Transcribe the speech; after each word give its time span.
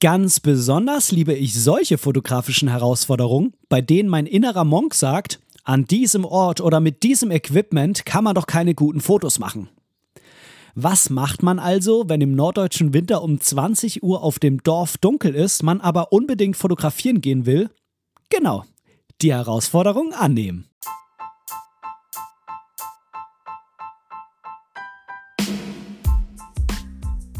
Ganz 0.00 0.40
besonders 0.40 1.12
liebe 1.12 1.34
ich 1.34 1.52
solche 1.52 1.98
fotografischen 1.98 2.68
Herausforderungen, 2.68 3.52
bei 3.68 3.82
denen 3.82 4.08
mein 4.08 4.24
innerer 4.24 4.64
Monk 4.64 4.94
sagt, 4.94 5.40
an 5.62 5.84
diesem 5.84 6.24
Ort 6.24 6.62
oder 6.62 6.80
mit 6.80 7.02
diesem 7.02 7.30
Equipment 7.30 8.06
kann 8.06 8.24
man 8.24 8.34
doch 8.34 8.46
keine 8.46 8.74
guten 8.74 9.02
Fotos 9.02 9.38
machen. 9.38 9.68
Was 10.74 11.10
macht 11.10 11.42
man 11.42 11.58
also, 11.58 12.08
wenn 12.08 12.22
im 12.22 12.34
norddeutschen 12.34 12.94
Winter 12.94 13.22
um 13.22 13.40
20 13.40 14.02
Uhr 14.02 14.22
auf 14.22 14.38
dem 14.38 14.62
Dorf 14.62 14.96
dunkel 14.96 15.34
ist, 15.34 15.62
man 15.62 15.82
aber 15.82 16.12
unbedingt 16.12 16.56
fotografieren 16.56 17.20
gehen 17.20 17.44
will? 17.44 17.68
Genau, 18.30 18.64
die 19.20 19.34
Herausforderung 19.34 20.14
annehmen. 20.14 20.64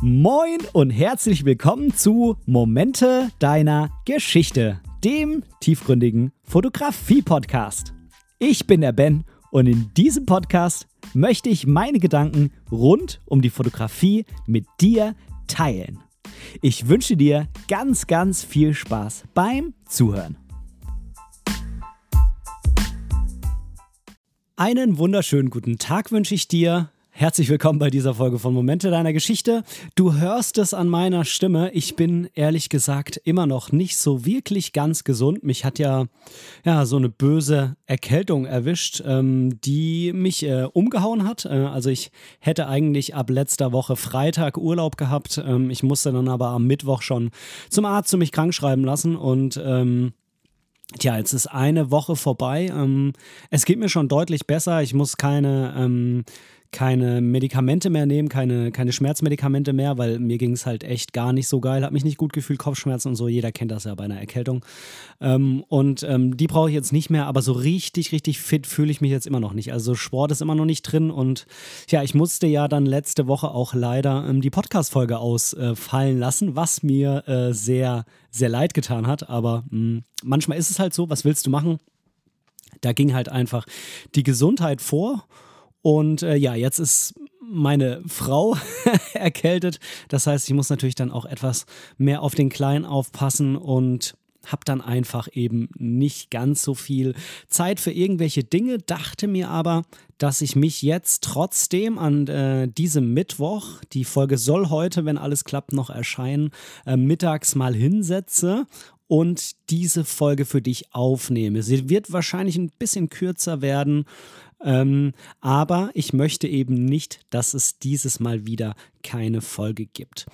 Moin 0.02 0.56
und 0.72 0.88
herzlich 0.88 1.44
willkommen 1.44 1.94
zu 1.94 2.38
Momente 2.46 3.30
deiner 3.38 3.90
Geschichte, 4.06 4.80
dem 5.04 5.42
tiefgründigen 5.60 6.32
Fotografie-Podcast. 6.44 7.92
Ich 8.38 8.66
bin 8.66 8.80
der 8.80 8.92
Ben 8.92 9.24
und 9.50 9.66
in 9.66 9.92
diesem 9.92 10.24
Podcast 10.24 10.86
möchte 11.12 11.50
ich 11.50 11.66
meine 11.66 11.98
Gedanken 11.98 12.50
rund 12.72 13.20
um 13.26 13.42
die 13.42 13.50
Fotografie 13.50 14.24
mit 14.46 14.64
dir 14.80 15.14
teilen. 15.48 15.98
Ich 16.62 16.88
wünsche 16.88 17.18
dir 17.18 17.48
ganz, 17.68 18.06
ganz 18.06 18.42
viel 18.42 18.72
Spaß 18.72 19.24
beim 19.34 19.74
Zuhören. 19.86 20.38
Einen 24.56 24.96
wunderschönen 24.96 25.50
guten 25.50 25.76
Tag 25.76 26.10
wünsche 26.10 26.34
ich 26.34 26.48
dir. 26.48 26.90
Herzlich 27.20 27.50
willkommen 27.50 27.78
bei 27.78 27.90
dieser 27.90 28.14
Folge 28.14 28.38
von 28.38 28.54
Momente 28.54 28.90
deiner 28.90 29.12
Geschichte. 29.12 29.62
Du 29.94 30.14
hörst 30.14 30.56
es 30.56 30.72
an 30.72 30.88
meiner 30.88 31.26
Stimme. 31.26 31.70
Ich 31.72 31.94
bin 31.94 32.30
ehrlich 32.32 32.70
gesagt 32.70 33.20
immer 33.24 33.46
noch 33.46 33.72
nicht 33.72 33.98
so 33.98 34.24
wirklich 34.24 34.72
ganz 34.72 35.04
gesund. 35.04 35.44
Mich 35.44 35.66
hat 35.66 35.78
ja, 35.78 36.06
ja 36.64 36.86
so 36.86 36.96
eine 36.96 37.10
böse 37.10 37.76
Erkältung 37.84 38.46
erwischt, 38.46 39.02
ähm, 39.04 39.60
die 39.60 40.14
mich 40.14 40.44
äh, 40.44 40.66
umgehauen 40.72 41.28
hat. 41.28 41.44
Äh, 41.44 41.50
also 41.50 41.90
ich 41.90 42.10
hätte 42.38 42.68
eigentlich 42.68 43.14
ab 43.14 43.28
letzter 43.28 43.70
Woche 43.70 43.96
Freitag 43.96 44.56
Urlaub 44.56 44.96
gehabt. 44.96 45.42
Ähm, 45.44 45.68
ich 45.68 45.82
musste 45.82 46.12
dann 46.12 46.26
aber 46.26 46.46
am 46.46 46.66
Mittwoch 46.66 47.02
schon 47.02 47.32
zum 47.68 47.84
Arzt 47.84 48.14
und 48.14 48.20
mich 48.20 48.32
krank 48.32 48.54
schreiben 48.54 48.82
lassen 48.82 49.14
und 49.14 49.60
ähm, 49.62 50.14
Tja, 50.98 51.16
jetzt 51.16 51.34
ist 51.34 51.46
eine 51.46 51.92
Woche 51.92 52.16
vorbei. 52.16 52.66
Ähm, 52.66 53.12
es 53.50 53.64
geht 53.64 53.78
mir 53.78 53.88
schon 53.88 54.08
deutlich 54.08 54.48
besser. 54.48 54.82
Ich 54.82 54.92
muss 54.92 55.16
keine 55.16 55.72
ähm, 55.78 56.24
keine 56.72 57.20
Medikamente 57.20 57.90
mehr 57.90 58.06
nehmen, 58.06 58.28
keine, 58.28 58.70
keine 58.70 58.92
Schmerzmedikamente 58.92 59.72
mehr, 59.72 59.98
weil 59.98 60.18
mir 60.20 60.38
ging 60.38 60.52
es 60.52 60.66
halt 60.66 60.84
echt 60.84 61.12
gar 61.12 61.32
nicht 61.32 61.48
so 61.48 61.60
geil, 61.60 61.82
habe 61.82 61.92
mich 61.92 62.04
nicht 62.04 62.16
gut 62.16 62.32
gefühlt, 62.32 62.60
Kopfschmerzen 62.60 63.08
und 63.08 63.16
so, 63.16 63.26
jeder 63.26 63.50
kennt 63.50 63.72
das 63.72 63.84
ja 63.84 63.94
bei 63.94 64.04
einer 64.04 64.20
Erkältung. 64.20 64.64
Ähm, 65.20 65.64
und 65.68 66.04
ähm, 66.04 66.36
die 66.36 66.46
brauche 66.46 66.68
ich 66.68 66.74
jetzt 66.74 66.92
nicht 66.92 67.10
mehr, 67.10 67.26
aber 67.26 67.42
so 67.42 67.52
richtig, 67.52 68.12
richtig 68.12 68.40
fit 68.40 68.66
fühle 68.66 68.90
ich 68.90 69.00
mich 69.00 69.10
jetzt 69.10 69.26
immer 69.26 69.40
noch 69.40 69.52
nicht. 69.52 69.72
Also 69.72 69.94
Sport 69.94 70.30
ist 70.30 70.42
immer 70.42 70.54
noch 70.54 70.64
nicht 70.64 70.82
drin 70.82 71.10
und 71.10 71.46
ja, 71.88 72.02
ich 72.02 72.14
musste 72.14 72.46
ja 72.46 72.68
dann 72.68 72.86
letzte 72.86 73.26
Woche 73.26 73.50
auch 73.50 73.74
leider 73.74 74.26
ähm, 74.28 74.40
die 74.40 74.50
Podcast-Folge 74.50 75.18
ausfallen 75.18 76.16
äh, 76.16 76.20
lassen, 76.20 76.54
was 76.54 76.84
mir 76.84 77.26
äh, 77.26 77.52
sehr, 77.52 78.04
sehr 78.30 78.48
leid 78.48 78.74
getan 78.74 79.08
hat, 79.08 79.28
aber 79.28 79.64
mh, 79.70 79.78
hm, 79.78 80.02
manchmal 80.22 80.58
ist 80.58 80.70
es 80.70 80.78
halt 80.78 80.94
so, 80.94 81.10
was 81.10 81.24
willst 81.24 81.46
du 81.46 81.50
machen? 81.50 81.78
Da 82.80 82.92
ging 82.92 83.12
halt 83.12 83.28
einfach 83.28 83.66
die 84.14 84.22
Gesundheit 84.22 84.80
vor 84.80 85.26
und 85.82 86.22
äh, 86.22 86.36
ja, 86.36 86.54
jetzt 86.54 86.78
ist 86.78 87.14
meine 87.50 88.02
Frau 88.06 88.56
erkältet. 89.14 89.80
Das 90.08 90.26
heißt, 90.26 90.48
ich 90.48 90.54
muss 90.54 90.70
natürlich 90.70 90.94
dann 90.94 91.10
auch 91.10 91.24
etwas 91.24 91.66
mehr 91.98 92.22
auf 92.22 92.34
den 92.34 92.48
Kleinen 92.48 92.84
aufpassen 92.84 93.56
und 93.56 94.14
habe 94.46 94.62
dann 94.64 94.80
einfach 94.80 95.28
eben 95.32 95.68
nicht 95.76 96.30
ganz 96.30 96.62
so 96.62 96.74
viel 96.74 97.14
Zeit 97.48 97.78
für 97.78 97.90
irgendwelche 97.90 98.42
Dinge, 98.42 98.78
dachte 98.78 99.28
mir 99.28 99.50
aber, 99.50 99.82
dass 100.18 100.40
ich 100.40 100.56
mich 100.56 100.82
jetzt 100.82 101.24
trotzdem 101.24 101.98
an 101.98 102.26
äh, 102.26 102.68
diesem 102.68 103.12
Mittwoch, 103.12 103.82
die 103.92 104.04
Folge 104.04 104.38
soll 104.38 104.70
heute, 104.70 105.04
wenn 105.04 105.18
alles 105.18 105.44
klappt, 105.44 105.72
noch 105.72 105.90
erscheinen, 105.90 106.50
äh, 106.86 106.96
mittags 106.96 107.54
mal 107.54 107.74
hinsetze 107.74 108.66
und 109.08 109.56
diese 109.70 110.04
Folge 110.04 110.44
für 110.44 110.62
dich 110.62 110.94
aufnehme. 110.94 111.62
Sie 111.62 111.88
wird 111.88 112.12
wahrscheinlich 112.12 112.56
ein 112.56 112.70
bisschen 112.78 113.08
kürzer 113.08 113.60
werden, 113.60 114.04
ähm, 114.62 115.12
aber 115.40 115.90
ich 115.94 116.12
möchte 116.12 116.46
eben 116.46 116.84
nicht, 116.84 117.20
dass 117.30 117.54
es 117.54 117.78
dieses 117.78 118.20
Mal 118.20 118.46
wieder 118.46 118.74
keine 119.02 119.40
Folge 119.40 119.86
gibt. 119.86 120.26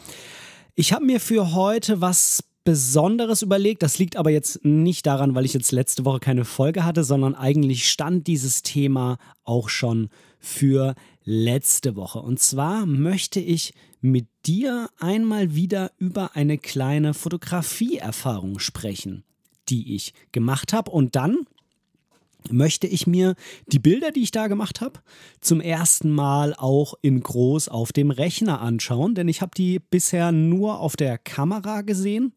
Ich 0.74 0.92
habe 0.92 1.04
mir 1.04 1.20
für 1.20 1.54
heute 1.54 2.00
was 2.00 2.42
Besonderes 2.66 3.42
überlegt. 3.42 3.82
Das 3.82 3.98
liegt 3.98 4.16
aber 4.16 4.30
jetzt 4.30 4.64
nicht 4.64 5.06
daran, 5.06 5.34
weil 5.34 5.44
ich 5.44 5.54
jetzt 5.54 5.70
letzte 5.70 6.04
Woche 6.04 6.18
keine 6.18 6.44
Folge 6.44 6.84
hatte, 6.84 7.04
sondern 7.04 7.34
eigentlich 7.36 7.88
stand 7.88 8.26
dieses 8.26 8.62
Thema 8.62 9.18
auch 9.44 9.68
schon 9.68 10.10
für 10.40 10.96
letzte 11.24 11.94
Woche. 11.94 12.18
Und 12.18 12.40
zwar 12.40 12.84
möchte 12.84 13.40
ich 13.40 13.72
mit 14.00 14.26
dir 14.46 14.90
einmal 14.98 15.54
wieder 15.54 15.92
über 15.98 16.34
eine 16.34 16.58
kleine 16.58 17.14
Fotografieerfahrung 17.14 18.58
sprechen, 18.58 19.24
die 19.68 19.94
ich 19.94 20.12
gemacht 20.32 20.72
habe. 20.72 20.90
Und 20.90 21.14
dann 21.14 21.46
möchte 22.52 22.86
ich 22.86 23.06
mir 23.06 23.34
die 23.66 23.78
Bilder, 23.78 24.10
die 24.10 24.22
ich 24.22 24.30
da 24.30 24.46
gemacht 24.46 24.80
habe, 24.80 25.00
zum 25.40 25.60
ersten 25.60 26.10
Mal 26.10 26.54
auch 26.54 26.94
in 27.02 27.20
groß 27.20 27.68
auf 27.68 27.92
dem 27.92 28.10
Rechner 28.10 28.60
anschauen, 28.60 29.14
denn 29.14 29.28
ich 29.28 29.40
habe 29.42 29.52
die 29.56 29.78
bisher 29.78 30.32
nur 30.32 30.80
auf 30.80 30.96
der 30.96 31.18
Kamera 31.18 31.82
gesehen. 31.82 32.32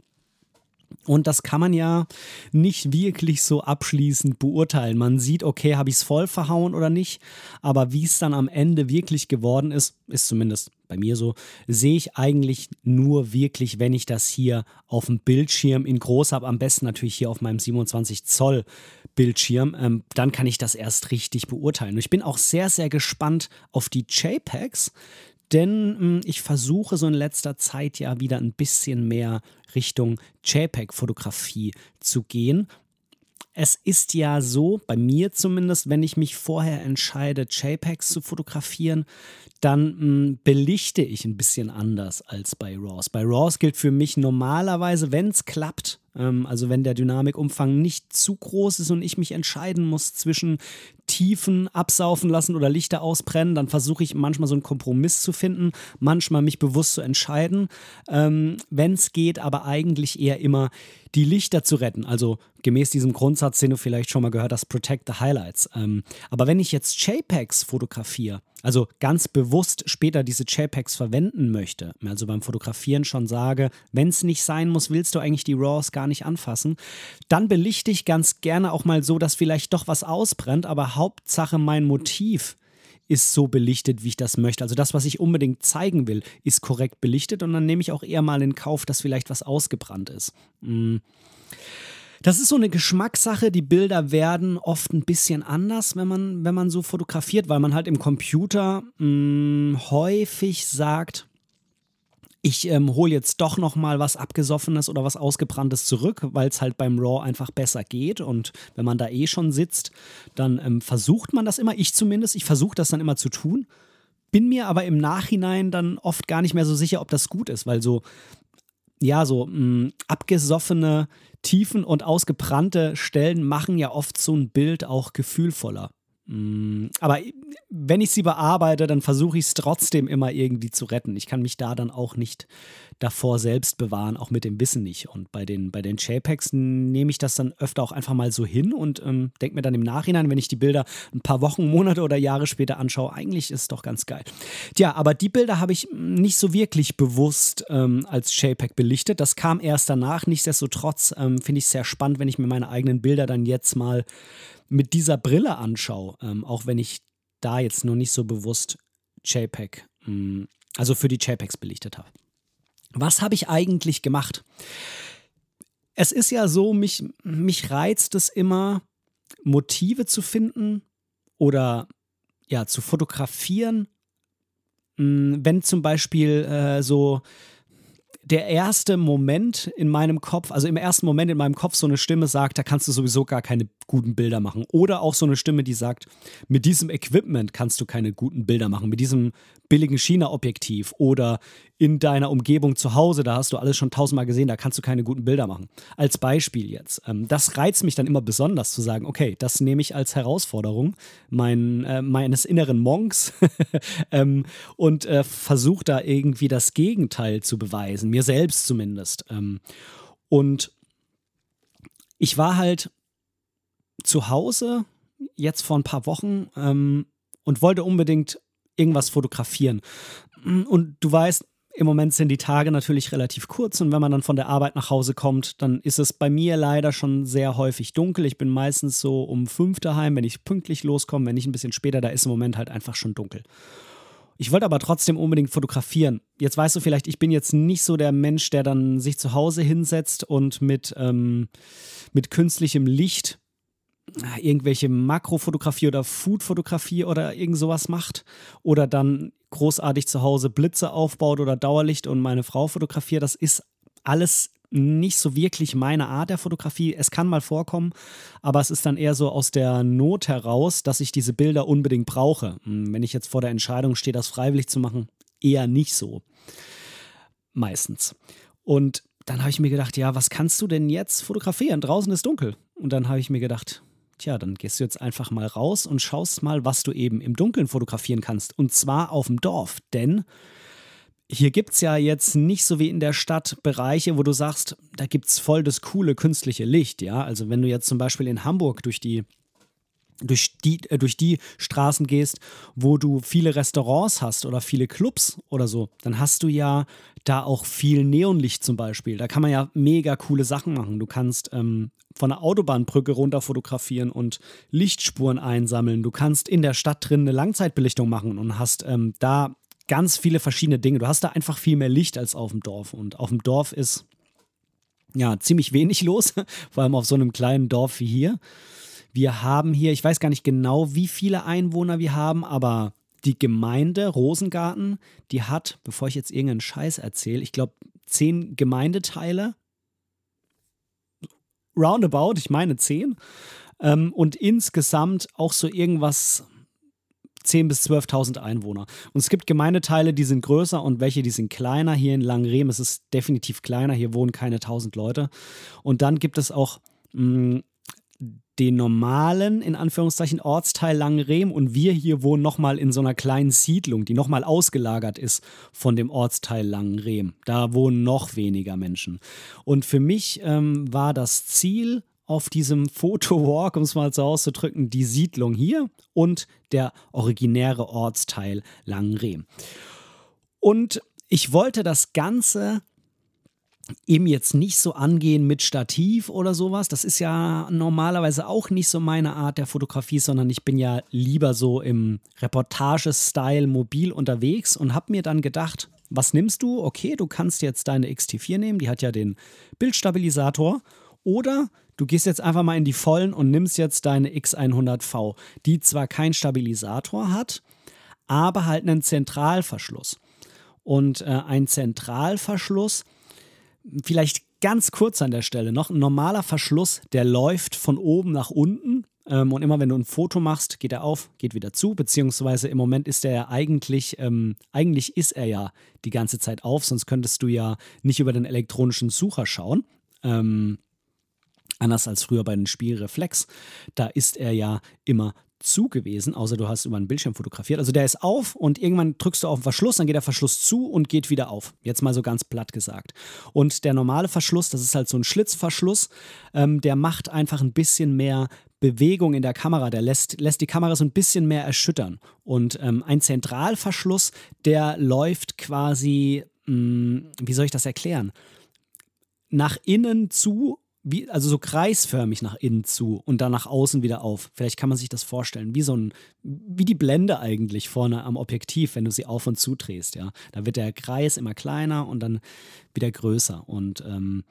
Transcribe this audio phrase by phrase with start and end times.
[1.05, 2.07] Und das kann man ja
[2.51, 4.97] nicht wirklich so abschließend beurteilen.
[4.97, 7.21] Man sieht, okay, habe ich es voll verhauen oder nicht.
[7.61, 11.35] Aber wie es dann am Ende wirklich geworden ist, ist zumindest bei mir so,
[11.67, 16.47] sehe ich eigentlich nur wirklich, wenn ich das hier auf dem Bildschirm in groß habe.
[16.47, 18.65] Am besten natürlich hier auf meinem 27 Zoll
[19.15, 21.93] Bildschirm, ähm, dann kann ich das erst richtig beurteilen.
[21.93, 24.91] Und ich bin auch sehr, sehr gespannt auf die JPEGs,
[25.51, 29.41] denn hm, ich versuche so in letzter Zeit ja wieder ein bisschen mehr
[29.75, 32.67] Richtung JPEG-Fotografie zu gehen.
[33.61, 39.03] Es ist ja so, bei mir zumindest, wenn ich mich vorher entscheide, JPEGs zu fotografieren,
[39.59, 43.09] dann mh, hm, belichte ich ein bisschen anders als bei RAWs.
[43.09, 48.13] Bei RAWs gilt für mich normalerweise, wenn es klappt, ähm, also wenn der Dynamikumfang nicht
[48.13, 50.59] zu groß ist und ich mich entscheiden muss zwischen
[51.07, 55.73] Tiefen absaufen lassen oder Lichter ausbrennen, dann versuche ich manchmal so einen Kompromiss zu finden,
[55.99, 57.67] manchmal mich bewusst zu entscheiden.
[58.07, 60.69] Ähm, wenn es geht, aber eigentlich eher immer
[61.15, 62.05] die Lichter zu retten.
[62.05, 65.69] Also gemäß diesem Grundsatz, den du vielleicht schon mal gehört hast, Protect the Highlights.
[65.75, 71.93] Ähm, aber wenn ich jetzt JPEGs fotografiere, also ganz bewusst später diese JPEGs verwenden möchte,
[72.05, 75.91] also beim Fotografieren schon sage, wenn es nicht sein muss, willst du eigentlich die RAWs
[75.91, 76.75] gar nicht anfassen,
[77.29, 81.57] dann belichte ich ganz gerne auch mal so, dass vielleicht doch was ausbrennt, aber Hauptsache
[81.57, 82.57] mein Motiv
[83.09, 84.63] ist so belichtet, wie ich das möchte.
[84.63, 88.03] Also das, was ich unbedingt zeigen will, ist korrekt belichtet und dann nehme ich auch
[88.03, 90.31] eher mal in Kauf, dass vielleicht was ausgebrannt ist.
[90.61, 90.97] Mm.
[92.21, 93.49] Das ist so eine Geschmackssache.
[93.49, 97.73] Die Bilder werden oft ein bisschen anders, wenn man, wenn man so fotografiert, weil man
[97.73, 101.28] halt im Computer mh, mm, häufig sagt,
[102.41, 106.61] ich ähm, hole jetzt doch noch mal was abgesoffenes oder was ausgebranntes zurück, weil es
[106.61, 109.91] halt beim Raw einfach besser geht und wenn man da eh schon sitzt,
[110.35, 113.67] dann ähm, versucht man das immer, ich zumindest, ich versuche das dann immer zu tun,
[114.31, 117.49] bin mir aber im Nachhinein dann oft gar nicht mehr so sicher, ob das gut
[117.49, 118.03] ist, weil so
[119.01, 121.07] ja, so mh, mm, abgesoffene
[121.41, 125.89] Tiefen und ausgebrannte Stellen machen ja oft so ein Bild auch gefühlvoller.
[126.31, 127.19] Mm, aber
[127.71, 131.15] wenn ich sie bearbeite, dann versuche ich es trotzdem immer irgendwie zu retten.
[131.15, 132.47] Ich kann mich da dann auch nicht
[132.99, 135.09] davor selbst bewahren, auch mit dem Wissen nicht.
[135.09, 138.45] Und bei den, bei den JPEGs nehme ich das dann öfter auch einfach mal so
[138.45, 140.85] hin und ähm, denke mir dann im Nachhinein, wenn ich die Bilder
[141.15, 144.23] ein paar Wochen, Monate oder Jahre später anschaue, eigentlich ist es doch ganz geil.
[144.75, 149.19] Tja, aber die Bilder habe ich nicht so wirklich bewusst ähm, als JPEG belichtet.
[149.19, 150.27] Das kam erst danach.
[150.27, 153.75] Nichtsdestotrotz ähm, finde ich es sehr spannend, wenn ich mir meine eigenen Bilder dann jetzt
[153.75, 154.05] mal
[154.69, 156.99] mit dieser Brille anschaue, ähm, auch wenn ich
[157.41, 158.77] da jetzt noch nicht so bewusst
[159.25, 162.09] JPEG, mh, mm, also für die JPEGs belichtet habe.
[162.91, 164.43] Was habe ich eigentlich gemacht?
[165.95, 168.81] Es ist ja so, mich, mich reizt es immer,
[169.43, 170.83] Motive zu finden
[171.37, 171.87] oder
[172.47, 173.87] ja, zu fotografieren,
[174.97, 177.21] mm, wenn zum Beispiel äh, so
[178.29, 181.97] der erste Moment in meinem Kopf, also im ersten Moment in meinem Kopf so eine
[181.97, 184.65] Stimme sagt, da kannst du sowieso gar keine guten Bilder machen.
[184.71, 186.05] Oder auch so eine Stimme, die sagt,
[186.47, 189.31] mit diesem Equipment kannst du keine guten Bilder machen, mit diesem
[189.67, 191.39] billigen China-Objektiv oder
[191.79, 194.81] in deiner Umgebung zu Hause, da hast du alles schon tausendmal gesehen, da kannst du
[194.81, 195.69] keine guten Bilder machen.
[195.95, 197.01] Als Beispiel jetzt.
[197.07, 200.97] Ähm, das reizt mich dann immer besonders zu sagen, okay, das nehme ich als Herausforderung
[201.29, 203.31] mein, äh, meines inneren Monks
[204.11, 204.45] ähm,
[204.75, 209.23] und äh, versuche da irgendwie das Gegenteil zu beweisen, mir selbst zumindest.
[209.29, 209.61] Ähm,
[210.27, 210.73] und
[212.17, 212.91] ich war halt
[214.03, 214.83] zu Hause
[215.37, 217.05] jetzt vor ein paar Wochen ähm,
[217.45, 218.41] und wollte unbedingt
[218.75, 219.79] irgendwas fotografieren.
[220.43, 221.45] Und du weißt,
[221.79, 224.75] im Moment sind die Tage natürlich relativ kurz und wenn man dann von der Arbeit
[224.75, 228.25] nach Hause kommt, dann ist es bei mir leider schon sehr häufig dunkel.
[228.25, 231.71] Ich bin meistens so um fünf daheim, wenn ich pünktlich loskomme, wenn nicht ein bisschen
[231.71, 233.43] später, da ist im Moment halt einfach schon dunkel.
[234.37, 236.19] Ich wollte aber trotzdem unbedingt fotografieren.
[236.37, 239.33] Jetzt weißt du vielleicht, ich bin jetzt nicht so der Mensch, der dann sich zu
[239.33, 241.47] Hause hinsetzt und mit, ähm,
[242.11, 243.38] mit künstlichem Licht
[244.41, 248.25] irgendwelche Makrofotografie oder Foodfotografie oder irgend sowas macht
[248.63, 253.63] oder dann großartig zu Hause Blitze aufbaut oder Dauerlicht und meine Frau fotografiert, das ist
[254.03, 256.93] alles nicht so wirklich meine Art der Fotografie.
[256.93, 257.91] Es kann mal vorkommen,
[258.41, 262.05] aber es ist dann eher so aus der Not heraus, dass ich diese Bilder unbedingt
[262.05, 262.57] brauche.
[262.63, 265.07] Hm, wenn ich jetzt vor der Entscheidung stehe, das freiwillig zu machen,
[265.41, 266.21] eher nicht so.
[267.53, 268.15] Meistens.
[268.63, 271.81] Und dann habe ich mir gedacht, ja, was kannst du denn jetzt fotografieren?
[271.81, 272.55] Draußen ist dunkel.
[272.75, 273.83] Und dann habe ich mir gedacht,
[274.19, 277.35] Tja, dann gehst du jetzt einfach mal raus und schaust mal, was du eben im
[277.35, 278.57] Dunkeln fotografieren kannst.
[278.59, 279.79] Und zwar auf dem Dorf.
[279.93, 280.25] Denn
[281.31, 284.75] hier gibt es ja jetzt nicht so wie in der Stadt Bereiche, wo du sagst,
[284.97, 287.01] da gibt es voll das coole künstliche Licht.
[287.01, 289.23] Ja, also wenn du jetzt zum Beispiel in Hamburg durch die
[290.21, 292.39] durch die, äh, durch die Straßen gehst,
[292.75, 296.85] wo du viele Restaurants hast oder viele Clubs oder so, dann hast du ja
[297.23, 299.17] da auch viel Neonlicht zum Beispiel.
[299.17, 300.99] Da kann man ja mega coole Sachen machen.
[300.99, 304.39] Du kannst ähm, von der Autobahnbrücke runter fotografieren und
[304.71, 306.03] Lichtspuren einsammeln.
[306.03, 309.55] Du kannst in der Stadt drin eine Langzeitbelichtung machen und hast ähm, da
[309.87, 310.99] ganz viele verschiedene Dinge.
[310.99, 312.93] Du hast da einfach viel mehr Licht als auf dem Dorf.
[312.93, 314.05] Und auf dem Dorf ist
[315.13, 316.33] ja ziemlich wenig los,
[316.71, 318.39] vor allem auf so einem kleinen Dorf wie hier.
[319.11, 322.93] Wir haben hier, ich weiß gar nicht genau, wie viele Einwohner wir haben, aber
[323.25, 324.97] die Gemeinde Rosengarten,
[325.31, 327.73] die hat, bevor ich jetzt irgendeinen Scheiß erzähle, ich glaube,
[328.05, 329.55] zehn Gemeindeteile.
[331.75, 333.15] Roundabout, ich meine zehn.
[333.79, 336.45] Ähm, und insgesamt auch so irgendwas
[337.45, 338.85] 10.000 bis 12.000 Einwohner.
[339.13, 341.93] Und es gibt Gemeindeteile, die sind größer und welche, die sind kleiner.
[341.93, 343.93] Hier in Langrehm ist es definitiv kleiner.
[343.93, 345.29] Hier wohnen keine 1000 Leute.
[345.83, 346.79] Und dann gibt es auch
[347.13, 347.63] mh, mm,
[348.59, 353.51] den normalen, in Anführungszeichen, Ortsteil Langenrehm und wir hier wohnen nochmal in so einer kleinen
[353.51, 357.33] Siedlung, die nochmal ausgelagert ist von dem Ortsteil Langenrehm.
[357.45, 359.19] Da wohnen noch weniger Menschen.
[359.63, 364.89] Und für mich ähm, war das Ziel auf diesem Fotowalk, um es mal so auszudrücken,
[364.89, 369.45] die Siedlung hier und der originäre Ortsteil Langenrehm.
[370.59, 372.81] Und ich wollte das Ganze
[374.07, 376.87] eben jetzt nicht so angehen mit Stativ oder sowas.
[376.87, 381.01] Das ist ja normalerweise auch nicht so meine Art der Fotografie, sondern ich bin ja
[381.11, 386.83] lieber so im Reportage-Style mobil unterwegs und habe mir dann gedacht, was nimmst du?
[386.83, 389.35] Okay, du kannst jetzt deine XT4 nehmen, die hat ja den
[389.77, 390.81] Bildstabilisator.
[391.23, 395.79] Oder du gehst jetzt einfach mal in die Vollen und nimmst jetzt deine X100V, die
[395.79, 397.61] zwar keinen Stabilisator hat,
[398.27, 400.19] aber halt einen Zentralverschluss.
[400.83, 403.03] Und äh, ein Zentralverschluss
[404.03, 405.89] Vielleicht ganz kurz an der Stelle noch.
[405.89, 409.05] Ein normaler Verschluss, der läuft von oben nach unten.
[409.27, 412.67] ähm, und immer wenn du ein Foto machst, geht er auf, geht wieder zu, beziehungsweise
[412.67, 415.71] im Moment ist er ja eigentlich, ähm, eigentlich ist er ja
[416.03, 419.85] die ganze Zeit auf, sonst könntest du ja nicht über den elektronischen Sucher schauen.
[420.23, 420.79] Ähm,
[421.77, 423.47] anders als früher bei den Spielreflex,
[423.95, 427.79] da ist er ja immer zu gewesen, außer du hast über einen Bildschirm fotografiert.
[427.79, 430.61] Also der ist auf und irgendwann drückst du auf den Verschluss, dann geht der Verschluss
[430.61, 431.73] zu und geht wieder auf.
[431.81, 433.13] Jetzt mal so ganz platt gesagt.
[433.53, 436.09] Und der normale Verschluss, das ist halt so ein Schlitzverschluss,
[436.53, 438.47] ähm, der macht einfach ein bisschen mehr
[438.79, 442.19] Bewegung in der Kamera, der lässt, lässt die Kamera so ein bisschen mehr erschüttern.
[442.43, 444.31] Und ähm, ein Zentralverschluss,
[444.65, 448.31] der läuft quasi, mh, hm, wie soll ich das erklären?
[449.49, 454.21] Nach innen zu wie, also so kreisförmig nach innen zu und dann nach außen wieder
[454.21, 454.51] auf.
[454.53, 456.13] Vielleicht kann man sich das vorstellen, wie so ein,
[456.43, 460.31] wie die Blende eigentlich vorne am Objektiv, wenn du sie auf und zu drehst, ja.
[460.51, 462.39] Da wird der Kreis immer kleiner und dann
[462.93, 463.67] wieder größer.
[463.67, 464.43] Und ähm,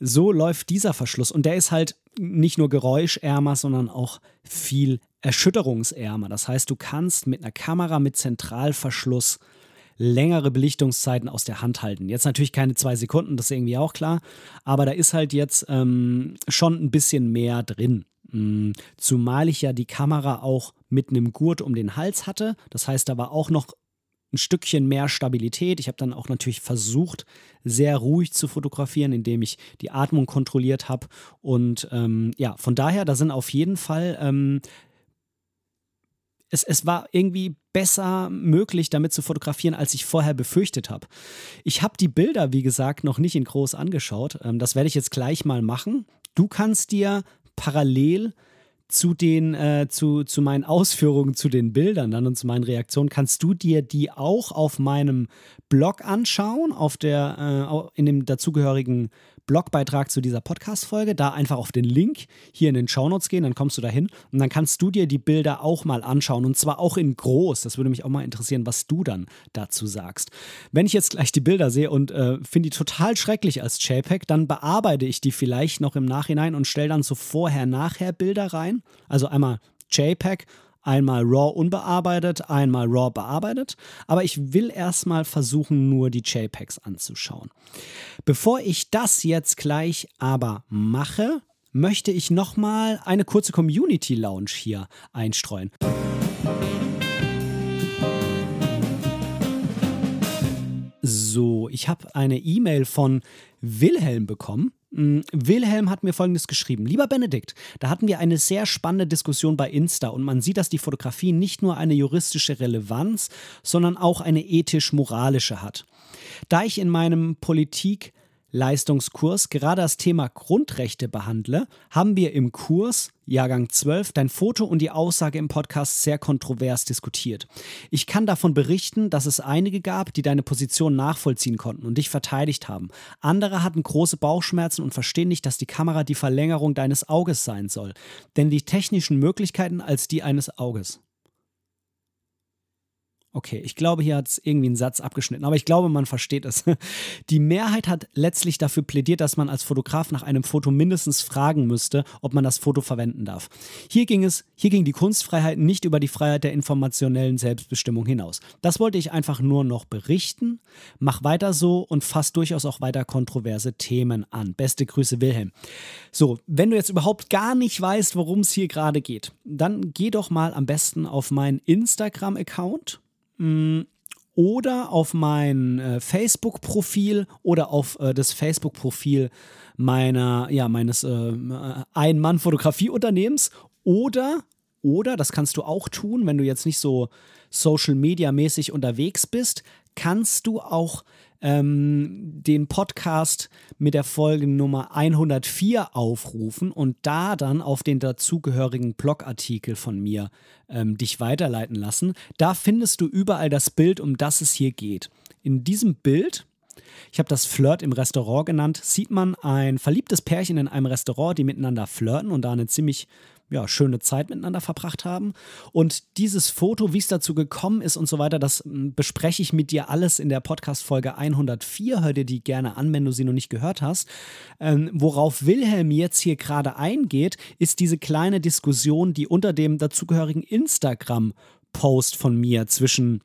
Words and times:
so 0.00 0.32
läuft 0.32 0.70
dieser 0.70 0.94
Verschluss. 0.94 1.30
Und 1.30 1.44
der 1.44 1.56
ist 1.56 1.70
halt 1.70 1.96
nicht 2.18 2.58
nur 2.58 2.68
geräuschärmer, 2.68 3.56
sondern 3.56 3.88
auch 3.88 4.20
viel 4.44 5.00
erschütterungsärmer. 5.20 6.28
Das 6.28 6.48
heißt, 6.48 6.70
du 6.70 6.76
kannst 6.76 7.26
mit 7.26 7.42
einer 7.42 7.52
Kamera 7.52 7.98
mit 7.98 8.16
Zentralverschluss 8.16 9.38
längere 9.98 10.50
Belichtungszeiten 10.50 11.28
aus 11.28 11.44
der 11.44 11.60
Hand 11.60 11.82
halten. 11.82 12.08
Jetzt 12.08 12.24
natürlich 12.24 12.52
keine 12.52 12.74
zwei 12.74 12.96
Sekunden, 12.96 13.36
das 13.36 13.46
ist 13.46 13.56
irgendwie 13.56 13.76
auch 13.76 13.92
klar, 13.92 14.20
aber 14.64 14.86
da 14.86 14.92
ist 14.92 15.12
halt 15.12 15.32
jetzt 15.32 15.66
ähm, 15.68 16.34
schon 16.48 16.74
ein 16.74 16.90
bisschen 16.90 17.30
mehr 17.30 17.62
drin. 17.62 18.04
Mhm. 18.30 18.72
Zumal 18.96 19.48
ich 19.48 19.62
ja 19.62 19.72
die 19.72 19.86
Kamera 19.86 20.42
auch 20.42 20.72
mit 20.88 21.10
einem 21.10 21.32
Gurt 21.32 21.60
um 21.60 21.74
den 21.74 21.96
Hals 21.96 22.26
hatte. 22.26 22.56
Das 22.70 22.88
heißt, 22.88 23.08
da 23.08 23.18
war 23.18 23.32
auch 23.32 23.50
noch 23.50 23.66
ein 24.32 24.38
Stückchen 24.38 24.86
mehr 24.86 25.08
Stabilität. 25.08 25.80
Ich 25.80 25.88
habe 25.88 25.96
dann 25.96 26.12
auch 26.12 26.28
natürlich 26.28 26.60
versucht, 26.60 27.24
sehr 27.64 27.96
ruhig 27.96 28.32
zu 28.32 28.46
fotografieren, 28.46 29.12
indem 29.12 29.42
ich 29.42 29.56
die 29.80 29.90
Atmung 29.90 30.26
kontrolliert 30.26 30.88
habe. 30.88 31.06
Und 31.40 31.88
ähm, 31.92 32.32
ja, 32.36 32.54
von 32.58 32.74
daher, 32.74 33.04
da 33.04 33.14
sind 33.14 33.30
auf 33.30 33.50
jeden 33.50 33.76
Fall 33.76 34.18
ähm, 34.20 34.60
es, 36.50 36.62
es 36.62 36.86
war 36.86 37.06
irgendwie 37.12 37.56
besser 37.72 38.30
möglich, 38.30 38.90
damit 38.90 39.12
zu 39.12 39.22
fotografieren, 39.22 39.74
als 39.74 39.94
ich 39.94 40.04
vorher 40.04 40.34
befürchtet 40.34 40.90
habe. 40.90 41.06
Ich 41.64 41.82
habe 41.82 41.96
die 41.98 42.08
Bilder, 42.08 42.52
wie 42.52 42.62
gesagt, 42.62 43.04
noch 43.04 43.18
nicht 43.18 43.36
in 43.36 43.44
groß 43.44 43.74
angeschaut. 43.74 44.38
Ähm, 44.42 44.58
das 44.58 44.74
werde 44.74 44.88
ich 44.88 44.94
jetzt 44.94 45.10
gleich 45.10 45.44
mal 45.44 45.62
machen. 45.62 46.06
Du 46.34 46.48
kannst 46.48 46.92
dir 46.92 47.22
parallel 47.56 48.34
zu 48.88 49.12
den 49.12 49.52
äh, 49.52 49.86
zu, 49.90 50.24
zu 50.24 50.40
meinen 50.40 50.64
Ausführungen 50.64 51.34
zu 51.34 51.50
den 51.50 51.74
Bildern 51.74 52.10
dann 52.10 52.26
und 52.26 52.36
zu 52.36 52.46
meinen 52.46 52.64
Reaktionen 52.64 53.10
kannst 53.10 53.42
du 53.42 53.52
dir 53.52 53.82
die 53.82 54.10
auch 54.10 54.50
auf 54.50 54.78
meinem 54.78 55.28
Blog 55.68 56.02
anschauen 56.02 56.72
auf 56.72 56.96
der 56.96 57.90
äh, 57.94 57.98
in 57.98 58.06
dem 58.06 58.24
dazugehörigen 58.24 59.10
Blogbeitrag 59.48 60.12
zu 60.12 60.20
dieser 60.20 60.40
Podcast-Folge. 60.40 61.16
Da 61.16 61.30
einfach 61.30 61.56
auf 61.56 61.72
den 61.72 61.82
Link 61.82 62.26
hier 62.52 62.68
in 62.68 62.76
den 62.76 62.86
Shownotes 62.86 63.28
gehen, 63.28 63.42
dann 63.42 63.56
kommst 63.56 63.76
du 63.76 63.82
da 63.82 63.88
hin 63.88 64.08
und 64.30 64.38
dann 64.38 64.48
kannst 64.48 64.80
du 64.80 64.92
dir 64.92 65.08
die 65.08 65.18
Bilder 65.18 65.64
auch 65.64 65.84
mal 65.84 66.04
anschauen 66.04 66.44
und 66.44 66.56
zwar 66.56 66.78
auch 66.78 66.96
in 66.96 67.16
groß. 67.16 67.62
Das 67.62 67.78
würde 67.78 67.90
mich 67.90 68.04
auch 68.04 68.10
mal 68.10 68.22
interessieren, 68.22 68.66
was 68.66 68.86
du 68.86 69.02
dann 69.02 69.26
dazu 69.54 69.88
sagst. 69.88 70.30
Wenn 70.70 70.86
ich 70.86 70.92
jetzt 70.92 71.10
gleich 71.10 71.32
die 71.32 71.40
Bilder 71.40 71.70
sehe 71.70 71.90
und 71.90 72.12
äh, 72.12 72.38
finde 72.44 72.68
die 72.68 72.76
total 72.76 73.16
schrecklich 73.16 73.62
als 73.62 73.84
JPEG, 73.84 74.26
dann 74.28 74.46
bearbeite 74.46 75.06
ich 75.06 75.20
die 75.20 75.32
vielleicht 75.32 75.80
noch 75.80 75.96
im 75.96 76.04
Nachhinein 76.04 76.54
und 76.54 76.66
stelle 76.66 76.88
dann 76.88 77.02
so 77.02 77.16
vorher-nachher 77.16 78.12
Bilder 78.12 78.52
rein. 78.52 78.82
Also 79.08 79.26
einmal 79.26 79.58
JPEG 79.90 80.46
Einmal 80.88 81.22
RAW 81.22 81.50
unbearbeitet, 81.50 82.48
einmal 82.48 82.86
RAW 82.88 83.10
bearbeitet. 83.10 83.74
Aber 84.06 84.24
ich 84.24 84.54
will 84.54 84.72
erstmal 84.74 85.26
versuchen, 85.26 85.90
nur 85.90 86.08
die 86.08 86.22
JPEGs 86.24 86.78
anzuschauen. 86.78 87.50
Bevor 88.24 88.60
ich 88.60 88.90
das 88.90 89.22
jetzt 89.22 89.58
gleich 89.58 90.08
aber 90.18 90.64
mache, 90.70 91.42
möchte 91.72 92.10
ich 92.10 92.30
nochmal 92.30 93.02
eine 93.04 93.26
kurze 93.26 93.52
Community 93.52 94.14
Lounge 94.14 94.50
hier 94.50 94.88
einstreuen. 95.12 95.72
So, 101.02 101.68
ich 101.68 101.90
habe 101.90 102.14
eine 102.14 102.38
E-Mail 102.38 102.86
von 102.86 103.20
Wilhelm 103.60 104.26
bekommen. 104.26 104.72
Mm, 104.90 105.20
Wilhelm 105.32 105.90
hat 105.90 106.02
mir 106.02 106.12
Folgendes 106.12 106.46
geschrieben. 106.46 106.86
Lieber 106.86 107.06
Benedikt, 107.06 107.54
da 107.80 107.90
hatten 107.90 108.08
wir 108.08 108.18
eine 108.18 108.38
sehr 108.38 108.66
spannende 108.66 109.06
Diskussion 109.06 109.56
bei 109.56 109.70
Insta 109.70 110.08
und 110.08 110.22
man 110.22 110.40
sieht, 110.40 110.56
dass 110.56 110.68
die 110.68 110.78
Fotografie 110.78 111.32
nicht 111.32 111.62
nur 111.62 111.76
eine 111.76 111.94
juristische 111.94 112.58
Relevanz, 112.60 113.28
sondern 113.62 113.96
auch 113.96 114.20
eine 114.20 114.44
ethisch-moralische 114.44 115.62
hat. 115.62 115.84
Da 116.48 116.62
ich 116.62 116.78
in 116.78 116.88
meinem 116.88 117.36
Politik- 117.36 118.12
Leistungskurs 118.50 119.50
gerade 119.50 119.82
das 119.82 119.98
Thema 119.98 120.28
Grundrechte 120.28 121.08
behandle, 121.08 121.66
haben 121.90 122.16
wir 122.16 122.32
im 122.32 122.50
Kurs 122.50 123.10
Jahrgang 123.26 123.68
12 123.68 124.12
dein 124.12 124.30
Foto 124.30 124.64
und 124.64 124.80
die 124.80 124.90
Aussage 124.90 125.38
im 125.38 125.48
Podcast 125.48 126.02
sehr 126.02 126.18
kontrovers 126.18 126.86
diskutiert. 126.86 127.46
Ich 127.90 128.06
kann 128.06 128.24
davon 128.24 128.54
berichten, 128.54 129.10
dass 129.10 129.26
es 129.26 129.38
einige 129.38 129.82
gab, 129.82 130.14
die 130.14 130.22
deine 130.22 130.42
Position 130.42 130.96
nachvollziehen 130.96 131.58
konnten 131.58 131.86
und 131.86 131.98
dich 131.98 132.08
verteidigt 132.08 132.68
haben. 132.68 132.88
Andere 133.20 133.62
hatten 133.62 133.82
große 133.82 134.16
Bauchschmerzen 134.16 134.82
und 134.82 134.94
verstehen 134.94 135.28
nicht, 135.28 135.44
dass 135.44 135.58
die 135.58 135.66
Kamera 135.66 136.02
die 136.04 136.14
Verlängerung 136.14 136.74
deines 136.74 137.06
Auges 137.08 137.44
sein 137.44 137.68
soll, 137.68 137.92
denn 138.36 138.48
die 138.48 138.62
technischen 138.62 139.18
Möglichkeiten 139.18 139.82
als 139.82 140.08
die 140.08 140.22
eines 140.22 140.58
Auges. 140.58 141.00
Okay, 143.34 143.60
ich 143.62 143.76
glaube, 143.76 144.02
hier 144.02 144.16
hat 144.16 144.26
es 144.26 144.40
irgendwie 144.42 144.68
einen 144.68 144.76
Satz 144.76 145.00
abgeschnitten, 145.00 145.44
aber 145.44 145.54
ich 145.54 145.66
glaube, 145.66 145.90
man 145.90 146.06
versteht 146.06 146.46
es. 146.46 146.64
Die 147.30 147.38
Mehrheit 147.38 147.86
hat 147.86 148.08
letztlich 148.14 148.56
dafür 148.56 148.82
plädiert, 148.82 149.20
dass 149.20 149.36
man 149.36 149.50
als 149.50 149.62
Fotograf 149.62 150.10
nach 150.12 150.22
einem 150.22 150.42
Foto 150.42 150.70
mindestens 150.70 151.20
fragen 151.20 151.66
müsste, 151.66 152.04
ob 152.22 152.32
man 152.32 152.42
das 152.42 152.56
Foto 152.56 152.80
verwenden 152.80 153.26
darf. 153.26 153.50
Hier 153.90 154.06
ging 154.06 154.24
es, 154.24 154.46
hier 154.54 154.70
ging 154.70 154.86
die 154.86 154.92
Kunstfreiheit 154.92 155.58
nicht 155.58 155.84
über 155.84 156.00
die 156.00 156.08
Freiheit 156.08 156.42
der 156.42 156.54
informationellen 156.54 157.36
Selbstbestimmung 157.36 158.06
hinaus. 158.06 158.40
Das 158.62 158.80
wollte 158.80 158.96
ich 158.96 159.12
einfach 159.12 159.40
nur 159.40 159.62
noch 159.62 159.84
berichten. 159.84 160.60
Mach 160.98 161.22
weiter 161.22 161.52
so 161.52 161.80
und 161.80 162.04
fass 162.04 162.32
durchaus 162.32 162.64
auch 162.64 162.80
weiter 162.80 163.04
kontroverse 163.04 163.74
Themen 163.74 164.24
an. 164.32 164.54
Beste 164.54 164.86
Grüße, 164.86 165.20
Wilhelm. 165.20 165.52
So, 166.12 166.38
wenn 166.46 166.70
du 166.70 166.76
jetzt 166.76 166.88
überhaupt 166.88 167.28
gar 167.28 167.54
nicht 167.54 167.78
weißt, 167.78 168.16
worum 168.16 168.40
es 168.40 168.52
hier 168.52 168.68
gerade 168.68 169.02
geht, 169.02 169.32
dann 169.44 169.92
geh 169.92 170.10
doch 170.10 170.30
mal 170.30 170.54
am 170.54 170.64
besten 170.64 171.04
auf 171.04 171.30
meinen 171.30 171.58
Instagram-Account 171.66 173.00
oder 174.34 174.92
auf 174.92 175.14
mein 175.14 175.80
äh, 175.80 176.00
Facebook-Profil 176.00 177.26
oder 177.42 177.70
auf 177.70 177.98
äh, 177.98 178.14
das 178.14 178.32
Facebook-Profil 178.32 179.30
meiner, 179.76 180.48
ja, 180.50 180.68
meines 180.68 181.02
äh, 181.02 181.32
Ein-Mann-Fotografie-Unternehmens. 181.92 183.50
Oder, 183.82 184.44
oder, 184.82 185.16
das 185.16 185.32
kannst 185.32 185.56
du 185.56 185.62
auch 185.62 185.88
tun, 185.88 186.26
wenn 186.26 186.38
du 186.38 186.44
jetzt 186.44 186.66
nicht 186.66 186.78
so 186.78 187.08
Social-Media-mäßig 187.50 188.70
unterwegs 188.72 189.26
bist, 189.26 189.64
kannst 189.98 190.46
du 190.46 190.60
auch 190.60 191.04
ähm, 191.40 192.40
den 192.42 192.68
Podcast 192.68 193.50
mit 193.78 193.94
der 193.94 194.04
Folge 194.04 194.46
Nummer 194.46 194.94
104 194.94 195.96
aufrufen 195.96 196.70
und 196.70 196.96
da 197.02 197.34
dann 197.34 197.60
auf 197.60 197.82
den 197.82 197.98
dazugehörigen 197.98 198.94
Blogartikel 198.94 199.74
von 199.74 199.98
mir 199.98 200.30
ähm, 200.68 200.96
dich 200.96 201.18
weiterleiten 201.18 201.74
lassen. 201.74 202.14
Da 202.36 202.54
findest 202.54 203.00
du 203.00 203.06
überall 203.06 203.50
das 203.50 203.70
Bild, 203.70 203.98
um 203.98 204.16
das 204.16 204.40
es 204.40 204.52
hier 204.52 204.70
geht. 204.70 205.10
In 205.42 205.64
diesem 205.64 205.96
Bild 205.96 206.46
ich 207.10 207.18
habe 207.18 207.28
das 207.28 207.44
Flirt 207.44 207.82
im 207.82 207.92
Restaurant 207.92 208.46
genannt, 208.46 208.80
sieht 208.82 209.10
man 209.10 209.34
ein 209.36 209.78
verliebtes 209.78 210.22
Pärchen 210.22 210.58
in 210.58 210.68
einem 210.68 210.86
Restaurant, 210.86 211.36
die 211.36 211.44
miteinander 211.44 211.88
flirten 211.88 212.30
und 212.30 212.42
da 212.42 212.52
eine 212.52 212.66
ziemlich 212.66 213.08
ja, 213.50 213.66
schöne 213.66 213.98
Zeit 213.98 214.30
miteinander 214.30 214.60
verbracht 214.60 215.04
haben. 215.04 215.32
Und 215.72 216.16
dieses 216.18 216.50
Foto, 216.50 216.92
wie 216.92 216.98
es 216.98 217.08
dazu 217.08 217.34
gekommen 217.34 217.80
ist 217.80 217.96
und 217.96 218.08
so 218.08 218.18
weiter, 218.18 218.38
das 218.38 218.60
hm, 218.60 218.94
bespreche 218.94 219.42
ich 219.42 219.52
mit 219.52 219.70
dir 219.70 219.88
alles 219.88 220.18
in 220.18 220.28
der 220.28 220.40
Podcast-Folge 220.40 221.16
104. 221.16 222.02
Hör 222.02 222.12
dir 222.12 222.24
die 222.24 222.42
gerne 222.42 222.76
an, 222.76 222.92
wenn 222.92 223.04
du 223.04 223.12
sie 223.12 223.24
noch 223.24 223.32
nicht 223.32 223.48
gehört 223.48 223.82
hast. 223.82 224.08
Ähm, 224.60 224.90
worauf 224.92 225.46
Wilhelm 225.46 225.90
jetzt 225.90 226.20
hier 226.20 226.36
gerade 226.36 226.76
eingeht, 226.76 227.36
ist 227.58 227.80
diese 227.80 227.98
kleine 227.98 228.40
Diskussion, 228.40 229.14
die 229.14 229.26
unter 229.26 229.52
dem 229.52 229.78
dazugehörigen 229.78 230.42
Instagram-Post 230.42 232.16
von 232.16 232.36
mir 232.36 232.66
zwischen 232.66 233.22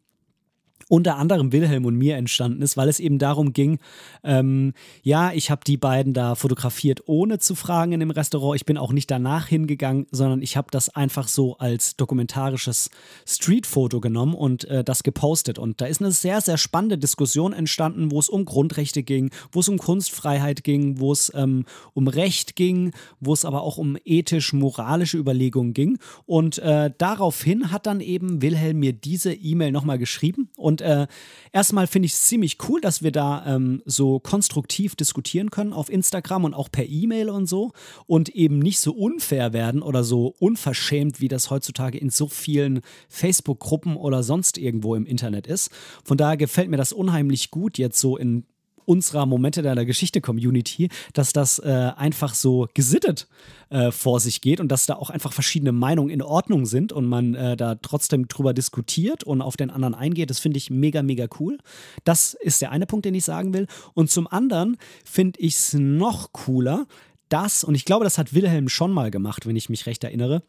unter 0.87 1.17
anderem 1.17 1.51
Wilhelm 1.51 1.85
und 1.85 1.95
mir 1.95 2.17
entstanden 2.17 2.61
ist, 2.61 2.77
weil 2.77 2.89
es 2.89 2.99
eben 2.99 3.19
darum 3.19 3.53
ging, 3.53 3.79
ähm, 4.23 4.73
ja, 5.01 5.31
ich 5.33 5.51
habe 5.51 5.61
die 5.65 5.77
beiden 5.77 6.13
da 6.13 6.35
fotografiert, 6.35 7.03
ohne 7.05 7.39
zu 7.39 7.55
fragen 7.55 7.91
in 7.91 7.99
dem 7.99 8.11
Restaurant. 8.11 8.55
Ich 8.55 8.65
bin 8.65 8.77
auch 8.77 8.91
nicht 8.91 9.09
danach 9.09 9.47
hingegangen, 9.47 10.07
sondern 10.11 10.41
ich 10.41 10.57
habe 10.57 10.67
das 10.71 10.89
einfach 10.89 11.27
so 11.27 11.57
als 11.57 11.95
dokumentarisches 11.95 12.89
Streetfoto 13.25 13.99
genommen 13.99 14.33
und 14.33 14.65
äh, 14.65 14.83
das 14.83 15.03
gepostet. 15.03 15.59
Und 15.59 15.81
da 15.81 15.85
ist 15.85 16.01
eine 16.01 16.11
sehr, 16.11 16.41
sehr 16.41 16.57
spannende 16.57 16.97
Diskussion 16.97 17.53
entstanden, 17.53 18.11
wo 18.11 18.19
es 18.19 18.29
um 18.29 18.45
Grundrechte 18.45 19.03
ging, 19.03 19.31
wo 19.51 19.59
es 19.59 19.69
um 19.69 19.77
Kunstfreiheit 19.77 20.63
ging, 20.63 20.99
wo 20.99 21.11
es 21.11 21.31
ähm, 21.35 21.65
um 21.93 22.07
Recht 22.07 22.55
ging, 22.55 22.91
wo 23.19 23.33
es 23.33 23.45
aber 23.45 23.63
auch 23.63 23.77
um 23.77 23.97
ethisch-moralische 24.05 25.17
Überlegungen 25.17 25.73
ging. 25.73 25.97
Und 26.25 26.59
äh, 26.59 26.91
daraufhin 26.97 27.71
hat 27.71 27.85
dann 27.85 27.99
eben 27.99 28.41
Wilhelm 28.41 28.79
mir 28.79 28.93
diese 28.93 29.33
E-Mail 29.33 29.71
nochmal 29.71 29.97
geschrieben 29.97 30.49
und 30.57 30.81
äh, 30.83 31.07
erstmal 31.51 31.87
finde 31.87 32.07
ich 32.07 32.13
es 32.13 32.27
ziemlich 32.27 32.57
cool, 32.67 32.81
dass 32.81 33.03
wir 33.03 33.11
da 33.11 33.45
ähm, 33.45 33.81
so 33.85 34.19
konstruktiv 34.19 34.95
diskutieren 34.95 35.49
können 35.49 35.73
auf 35.73 35.89
Instagram 35.89 36.45
und 36.45 36.53
auch 36.53 36.69
per 36.71 36.85
E-Mail 36.85 37.29
und 37.29 37.47
so 37.47 37.71
und 38.05 38.29
eben 38.29 38.59
nicht 38.59 38.79
so 38.79 38.93
unfair 38.93 39.53
werden 39.53 39.81
oder 39.81 40.03
so 40.03 40.33
unverschämt, 40.39 41.21
wie 41.21 41.27
das 41.27 41.49
heutzutage 41.49 41.97
in 41.97 42.09
so 42.09 42.27
vielen 42.27 42.81
Facebook-Gruppen 43.09 43.95
oder 43.95 44.23
sonst 44.23 44.57
irgendwo 44.57 44.95
im 44.95 45.05
Internet 45.05 45.47
ist. 45.47 45.71
Von 46.03 46.17
daher 46.17 46.37
gefällt 46.37 46.69
mir 46.69 46.77
das 46.77 46.93
unheimlich 46.93 47.51
gut, 47.51 47.77
jetzt 47.77 47.99
so 47.99 48.17
in 48.17 48.45
unserer 48.85 49.25
Momente 49.25 49.61
deiner 49.61 49.85
Geschichte-Community, 49.85 50.89
dass 51.13 51.33
das 51.33 51.59
äh, 51.59 51.91
einfach 51.95 52.33
so 52.33 52.67
gesittet 52.73 53.27
äh, 53.69 53.91
vor 53.91 54.19
sich 54.19 54.41
geht 54.41 54.59
und 54.59 54.69
dass 54.69 54.85
da 54.85 54.95
auch 54.95 55.09
einfach 55.09 55.33
verschiedene 55.33 55.71
Meinungen 55.71 56.09
in 56.09 56.21
Ordnung 56.21 56.65
sind 56.65 56.91
und 56.91 57.05
man 57.05 57.35
äh, 57.35 57.57
da 57.57 57.75
trotzdem 57.75 58.27
drüber 58.27 58.53
diskutiert 58.53 59.23
und 59.23 59.41
auf 59.41 59.57
den 59.57 59.69
anderen 59.69 59.95
eingeht. 59.95 60.29
Das 60.29 60.39
finde 60.39 60.57
ich 60.57 60.69
mega, 60.69 61.01
mega 61.01 61.27
cool. 61.39 61.57
Das 62.03 62.33
ist 62.33 62.61
der 62.61 62.71
eine 62.71 62.85
Punkt, 62.85 63.05
den 63.05 63.15
ich 63.15 63.25
sagen 63.25 63.53
will. 63.53 63.67
Und 63.93 64.11
zum 64.11 64.27
anderen 64.27 64.77
finde 65.05 65.39
ich 65.39 65.55
es 65.55 65.73
noch 65.73 66.31
cooler, 66.33 66.85
dass, 67.29 67.63
und 67.63 67.73
ich 67.73 67.85
glaube, 67.85 68.03
das 68.03 68.17
hat 68.17 68.33
Wilhelm 68.35 68.69
schon 68.69 68.91
mal 68.91 69.09
gemacht, 69.09 69.47
wenn 69.47 69.55
ich 69.55 69.69
mich 69.69 69.87
recht 69.87 70.03
erinnere, 70.03 70.43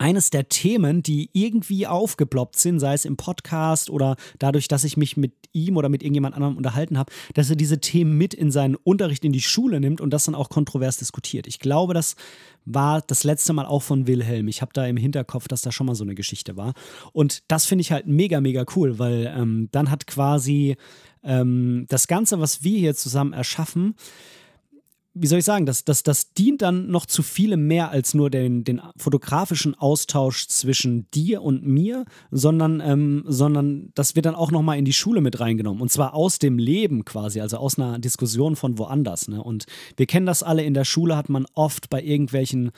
eines 0.00 0.30
der 0.30 0.48
Themen, 0.48 1.02
die 1.02 1.28
irgendwie 1.34 1.86
aufgeploppt 1.86 2.58
sind, 2.58 2.80
sei 2.80 2.94
es 2.94 3.04
im 3.04 3.18
Podcast 3.18 3.90
oder 3.90 4.16
dadurch, 4.38 4.66
dass 4.66 4.82
ich 4.82 4.96
mich 4.96 5.18
mit 5.18 5.34
ihm 5.52 5.76
oder 5.76 5.90
mit 5.90 6.02
irgendjemand 6.02 6.34
anderem 6.34 6.56
unterhalten 6.56 6.96
habe, 6.96 7.12
dass 7.34 7.50
er 7.50 7.56
diese 7.56 7.80
Themen 7.80 8.16
mit 8.16 8.32
in 8.32 8.50
seinen 8.50 8.76
Unterricht 8.76 9.26
in 9.26 9.32
die 9.32 9.42
Schule 9.42 9.78
nimmt 9.78 10.00
und 10.00 10.10
das 10.10 10.24
dann 10.24 10.34
auch 10.34 10.48
kontrovers 10.48 10.96
diskutiert. 10.96 11.46
Ich 11.46 11.58
glaube, 11.58 11.92
das 11.92 12.16
war 12.64 13.02
das 13.02 13.24
letzte 13.24 13.52
Mal 13.52 13.66
auch 13.66 13.82
von 13.82 14.06
Wilhelm. 14.06 14.48
Ich 14.48 14.62
habe 14.62 14.72
da 14.72 14.86
im 14.86 14.96
Hinterkopf, 14.96 15.48
dass 15.48 15.60
da 15.60 15.70
schon 15.70 15.86
mal 15.86 15.94
so 15.94 16.04
eine 16.04 16.14
Geschichte 16.14 16.56
war. 16.56 16.72
Und 17.12 17.42
das 17.48 17.66
finde 17.66 17.82
ich 17.82 17.92
halt 17.92 18.06
mega, 18.06 18.40
mega 18.40 18.64
cool, 18.76 18.98
weil 18.98 19.30
ähm, 19.36 19.68
dann 19.70 19.90
hat 19.90 20.06
quasi 20.06 20.76
ähm, 21.22 21.84
das 21.90 22.06
Ganze, 22.06 22.40
was 22.40 22.64
wir 22.64 22.78
hier 22.78 22.94
zusammen 22.94 23.34
erschaffen, 23.34 23.96
wie 25.12 25.26
soll 25.26 25.40
ich 25.40 25.44
sagen, 25.44 25.66
das, 25.66 25.84
das, 25.84 26.04
das 26.04 26.32
dient 26.34 26.62
dann 26.62 26.88
noch 26.88 27.04
zu 27.04 27.22
vielem 27.22 27.66
mehr 27.66 27.90
als 27.90 28.14
nur 28.14 28.30
den, 28.30 28.62
den 28.62 28.80
fotografischen 28.96 29.74
Austausch 29.74 30.46
zwischen 30.46 31.10
dir 31.10 31.42
und 31.42 31.66
mir, 31.66 32.04
sondern, 32.30 32.80
ähm, 32.80 33.24
sondern 33.26 33.90
das 33.94 34.14
wird 34.14 34.26
dann 34.26 34.36
auch 34.36 34.52
nochmal 34.52 34.78
in 34.78 34.84
die 34.84 34.92
Schule 34.92 35.20
mit 35.20 35.40
reingenommen. 35.40 35.82
Und 35.82 35.90
zwar 35.90 36.14
aus 36.14 36.38
dem 36.38 36.58
Leben 36.58 37.04
quasi, 37.04 37.40
also 37.40 37.56
aus 37.56 37.76
einer 37.76 37.98
Diskussion 37.98 38.54
von 38.54 38.78
woanders. 38.78 39.26
Ne? 39.26 39.42
Und 39.42 39.66
wir 39.96 40.06
kennen 40.06 40.26
das 40.26 40.44
alle, 40.44 40.62
in 40.62 40.74
der 40.74 40.84
Schule 40.84 41.16
hat 41.16 41.28
man 41.28 41.46
oft 41.54 41.90
bei 41.90 42.00
irgendwelchen 42.00 42.70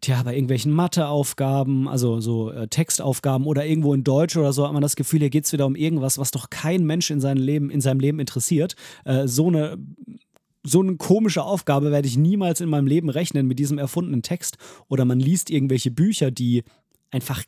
tja, 0.00 0.22
bei 0.22 0.34
irgendwelchen 0.34 0.72
Matheaufgaben, 0.72 1.88
also 1.88 2.20
so 2.20 2.50
äh, 2.50 2.68
Textaufgaben 2.68 3.46
oder 3.46 3.66
irgendwo 3.66 3.94
in 3.94 4.04
Deutsch 4.04 4.36
oder 4.36 4.52
so, 4.52 4.66
hat 4.66 4.72
man 4.72 4.82
das 4.82 4.96
Gefühl, 4.96 5.20
hier 5.20 5.30
geht 5.30 5.46
es 5.46 5.52
wieder 5.52 5.66
um 5.66 5.76
irgendwas, 5.76 6.18
was 6.18 6.30
doch 6.30 6.50
kein 6.50 6.84
Mensch 6.84 7.10
in 7.10 7.20
seinem 7.20 7.42
Leben, 7.42 7.70
in 7.70 7.80
seinem 7.80 8.00
Leben 8.00 8.20
interessiert. 8.20 8.76
Äh, 9.04 9.26
so 9.26 9.48
eine 9.48 9.78
so 10.66 10.80
eine 10.80 10.96
komische 10.96 11.42
Aufgabe 11.42 11.90
werde 11.90 12.08
ich 12.08 12.16
niemals 12.16 12.60
in 12.60 12.68
meinem 12.68 12.86
Leben 12.86 13.08
rechnen 13.08 13.46
mit 13.46 13.58
diesem 13.58 13.78
erfundenen 13.78 14.22
Text. 14.22 14.58
Oder 14.88 15.04
man 15.04 15.20
liest 15.20 15.50
irgendwelche 15.50 15.90
Bücher, 15.90 16.30
die 16.30 16.64
einfach 17.10 17.44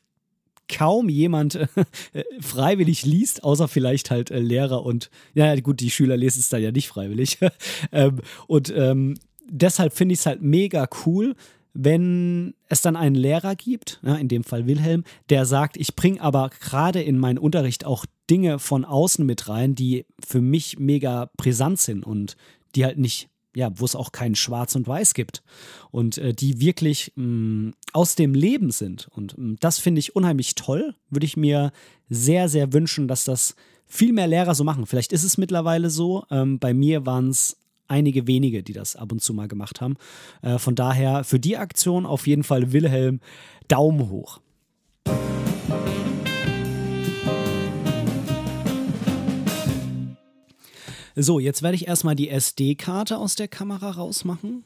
kaum 0.69 1.09
jemand 1.09 1.55
äh, 2.13 2.25
freiwillig 2.41 3.05
liest, 3.05 3.43
außer 3.43 3.69
vielleicht 3.69 4.11
halt 4.11 4.31
äh, 4.31 4.39
Lehrer 4.39 4.85
und, 4.85 5.11
ja 5.35 5.59
gut, 5.61 5.81
die 5.81 5.91
Schüler 5.91 6.17
lesen 6.17 6.41
es 6.41 6.51
dann 6.51 6.63
ja 6.63 6.71
nicht 6.71 6.89
freiwillig. 6.89 7.39
ähm, 7.93 8.21
und 8.47 8.73
ähm, 8.77 9.15
deshalb 9.49 9.95
finde 9.95 10.13
ich 10.13 10.21
es 10.21 10.27
halt 10.27 10.43
mega 10.43 10.89
cool, 11.07 11.35
wenn 11.75 12.55
es 12.69 12.83
dann 12.83 12.97
einen 12.97 13.15
Lehrer 13.15 13.55
gibt, 13.55 14.01
ja, 14.03 14.17
in 14.17 14.29
dem 14.29 14.43
Fall 14.43 14.67
Wilhelm, 14.67 15.05
der 15.31 15.47
sagt, 15.47 15.77
ich 15.77 15.95
bringe 15.95 16.21
aber 16.21 16.51
gerade 16.61 17.01
in 17.03 17.19
meinen 17.19 17.39
Unterricht 17.39 17.85
auch 17.85 18.05
Dinge 18.29 18.59
von 18.59 18.85
außen 18.85 19.25
mit 19.25 19.49
rein, 19.49 19.75
die 19.75 20.05
für 20.19 20.41
mich 20.41 20.79
mega 20.79 21.31
brisant 21.37 21.79
sind 21.79 22.05
und 22.05 22.37
die 22.75 22.85
halt 22.85 22.99
nicht, 22.99 23.29
ja, 23.55 23.71
wo 23.75 23.85
es 23.85 23.97
auch 23.97 24.13
kein 24.13 24.35
Schwarz 24.35 24.75
und 24.75 24.87
Weiß 24.87 25.15
gibt 25.15 25.43
und 25.91 26.19
äh, 26.19 26.33
die 26.33 26.61
wirklich 26.61 27.13
mh, 27.17 27.25
mm, 27.25 27.75
aus 27.93 28.15
dem 28.15 28.35
Leben 28.35 28.71
sind. 28.71 29.09
Und 29.09 29.37
mh, 29.37 29.45
mm, 29.45 29.57
das 29.61 29.79
finde 29.79 30.01
ich 30.01 30.15
unheimlich 30.17 30.55
toll. 30.55 30.95
Würde 31.11 31.27
ich 31.27 31.37
mir 31.37 31.73
sehr, 32.09 32.49
sehr 32.49 32.73
wünschen, 32.73 33.09
dass 33.09 33.25
das 33.25 33.55
viel 33.87 34.13
mehr 34.13 34.27
Lehrer 34.27 34.55
so 34.55 34.65
machen. 34.65 34.87
Vielleicht 34.87 35.13
ist 35.13 35.25
es 35.25 35.39
mittlerweile 35.39 35.91
so. 35.91 36.25
Ähm, 36.31 36.59
bei 36.59 36.75
mir 36.75 37.07
waren 37.07 37.31
es 37.31 37.57
einige 37.89 38.27
wenige, 38.27 38.63
die 38.63 38.75
das 38.75 38.97
ab 38.97 39.13
und 39.13 39.23
zu 39.23 39.35
mal 39.35 39.49
gemacht 39.49 39.81
haben. 39.81 39.97
Äh, 40.43 40.59
von 40.59 40.75
daher 40.75 41.25
für 41.25 41.41
die 41.41 41.57
Aktion 41.57 42.07
auf 42.07 42.27
jeden 42.27 42.45
Fall 42.45 42.73
Wilhelm 42.73 43.21
Daumen 43.67 44.11
hoch. 44.11 44.41
So, 51.21 51.41
jetzt 51.41 51.63
werde 51.63 51.75
ich 51.75 51.89
erstmal 51.89 52.15
die 52.15 52.29
SD-Karte 52.29 53.19
aus 53.19 53.35
der 53.35 53.49
Kamera 53.49 53.91
rausmachen. 53.91 54.63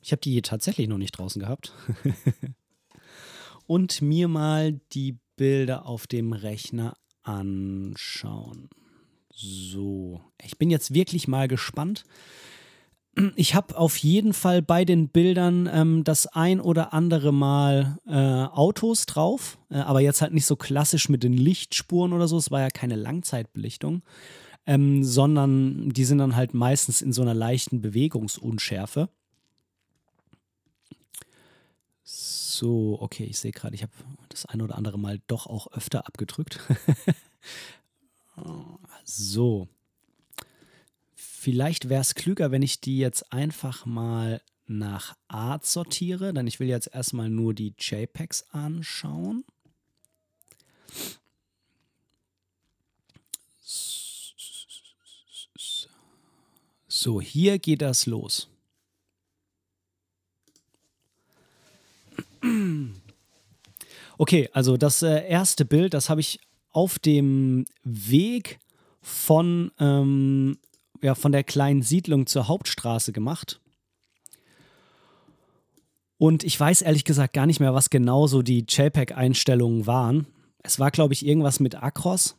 Ich 0.00 0.10
habe 0.10 0.22
die 0.22 0.30
hier 0.30 0.42
tatsächlich 0.42 0.88
noch 0.88 0.96
nicht 0.96 1.12
draußen 1.12 1.38
gehabt. 1.38 1.74
Und 3.66 4.00
mir 4.00 4.26
mal 4.28 4.80
die 4.94 5.18
Bilder 5.36 5.84
auf 5.84 6.06
dem 6.06 6.32
Rechner 6.32 6.96
anschauen. 7.24 8.70
So, 9.34 10.22
ich 10.42 10.56
bin 10.56 10.70
jetzt 10.70 10.94
wirklich 10.94 11.28
mal 11.28 11.46
gespannt. 11.46 12.04
Ich 13.36 13.54
habe 13.54 13.76
auf 13.76 13.98
jeden 13.98 14.32
Fall 14.32 14.62
bei 14.62 14.86
den 14.86 15.10
Bildern 15.10 15.68
ähm, 15.70 16.04
das 16.04 16.26
ein 16.26 16.62
oder 16.62 16.94
andere 16.94 17.32
Mal 17.34 17.98
äh, 18.06 18.14
Autos 18.14 19.04
drauf, 19.04 19.58
äh, 19.68 19.76
aber 19.76 20.00
jetzt 20.00 20.22
halt 20.22 20.32
nicht 20.32 20.46
so 20.46 20.56
klassisch 20.56 21.10
mit 21.10 21.22
den 21.22 21.34
Lichtspuren 21.34 22.14
oder 22.14 22.28
so. 22.28 22.38
Es 22.38 22.50
war 22.50 22.60
ja 22.60 22.70
keine 22.70 22.96
Langzeitbelichtung 22.96 24.02
ähm, 24.66 25.04
sondern 25.04 25.90
die 25.90 26.04
sind 26.04 26.18
dann 26.18 26.36
halt 26.36 26.54
meistens 26.54 27.02
in 27.02 27.12
so 27.12 27.22
einer 27.22 27.34
leichten 27.34 27.80
Bewegungsunschärfe. 27.80 29.08
So, 32.02 32.98
okay, 33.00 33.24
ich 33.24 33.38
sehe 33.38 33.52
gerade, 33.52 33.74
ich 33.74 33.82
habe 33.82 33.92
das 34.28 34.44
ein 34.46 34.60
oder 34.60 34.76
andere 34.76 34.98
Mal 34.98 35.20
doch 35.26 35.46
auch 35.46 35.72
öfter 35.72 36.06
abgedrückt. 36.06 36.60
so. 39.04 39.68
Vielleicht 41.14 41.88
wäre 41.88 42.02
es 42.02 42.14
klüger, 42.14 42.50
wenn 42.50 42.62
ich 42.62 42.80
die 42.80 42.98
jetzt 42.98 43.32
einfach 43.32 43.86
mal 43.86 44.42
nach 44.66 45.16
Art 45.26 45.66
sortiere, 45.66 46.32
denn 46.32 46.46
ich 46.46 46.60
will 46.60 46.68
jetzt 46.68 46.94
erstmal 46.94 47.28
nur 47.28 47.54
die 47.54 47.74
JPEGs 47.78 48.50
anschauen. 48.50 49.44
So, 57.00 57.18
hier 57.22 57.58
geht 57.58 57.80
das 57.80 58.04
los. 58.04 58.50
Okay, 64.18 64.50
also 64.52 64.76
das 64.76 65.00
äh, 65.00 65.26
erste 65.26 65.64
Bild, 65.64 65.94
das 65.94 66.10
habe 66.10 66.20
ich 66.20 66.40
auf 66.68 66.98
dem 66.98 67.64
Weg 67.84 68.58
von, 69.00 69.72
ähm, 69.78 70.58
ja, 71.00 71.14
von 71.14 71.32
der 71.32 71.42
kleinen 71.42 71.80
Siedlung 71.80 72.26
zur 72.26 72.48
Hauptstraße 72.48 73.12
gemacht. 73.12 73.62
Und 76.18 76.44
ich 76.44 76.60
weiß 76.60 76.82
ehrlich 76.82 77.04
gesagt 77.04 77.32
gar 77.32 77.46
nicht 77.46 77.60
mehr, 77.60 77.72
was 77.72 77.88
genau 77.88 78.26
so 78.26 78.42
die 78.42 78.66
JPEG-Einstellungen 78.68 79.86
waren. 79.86 80.26
Es 80.62 80.78
war, 80.78 80.90
glaube 80.90 81.14
ich, 81.14 81.24
irgendwas 81.24 81.60
mit 81.60 81.82
Acros. 81.82 82.36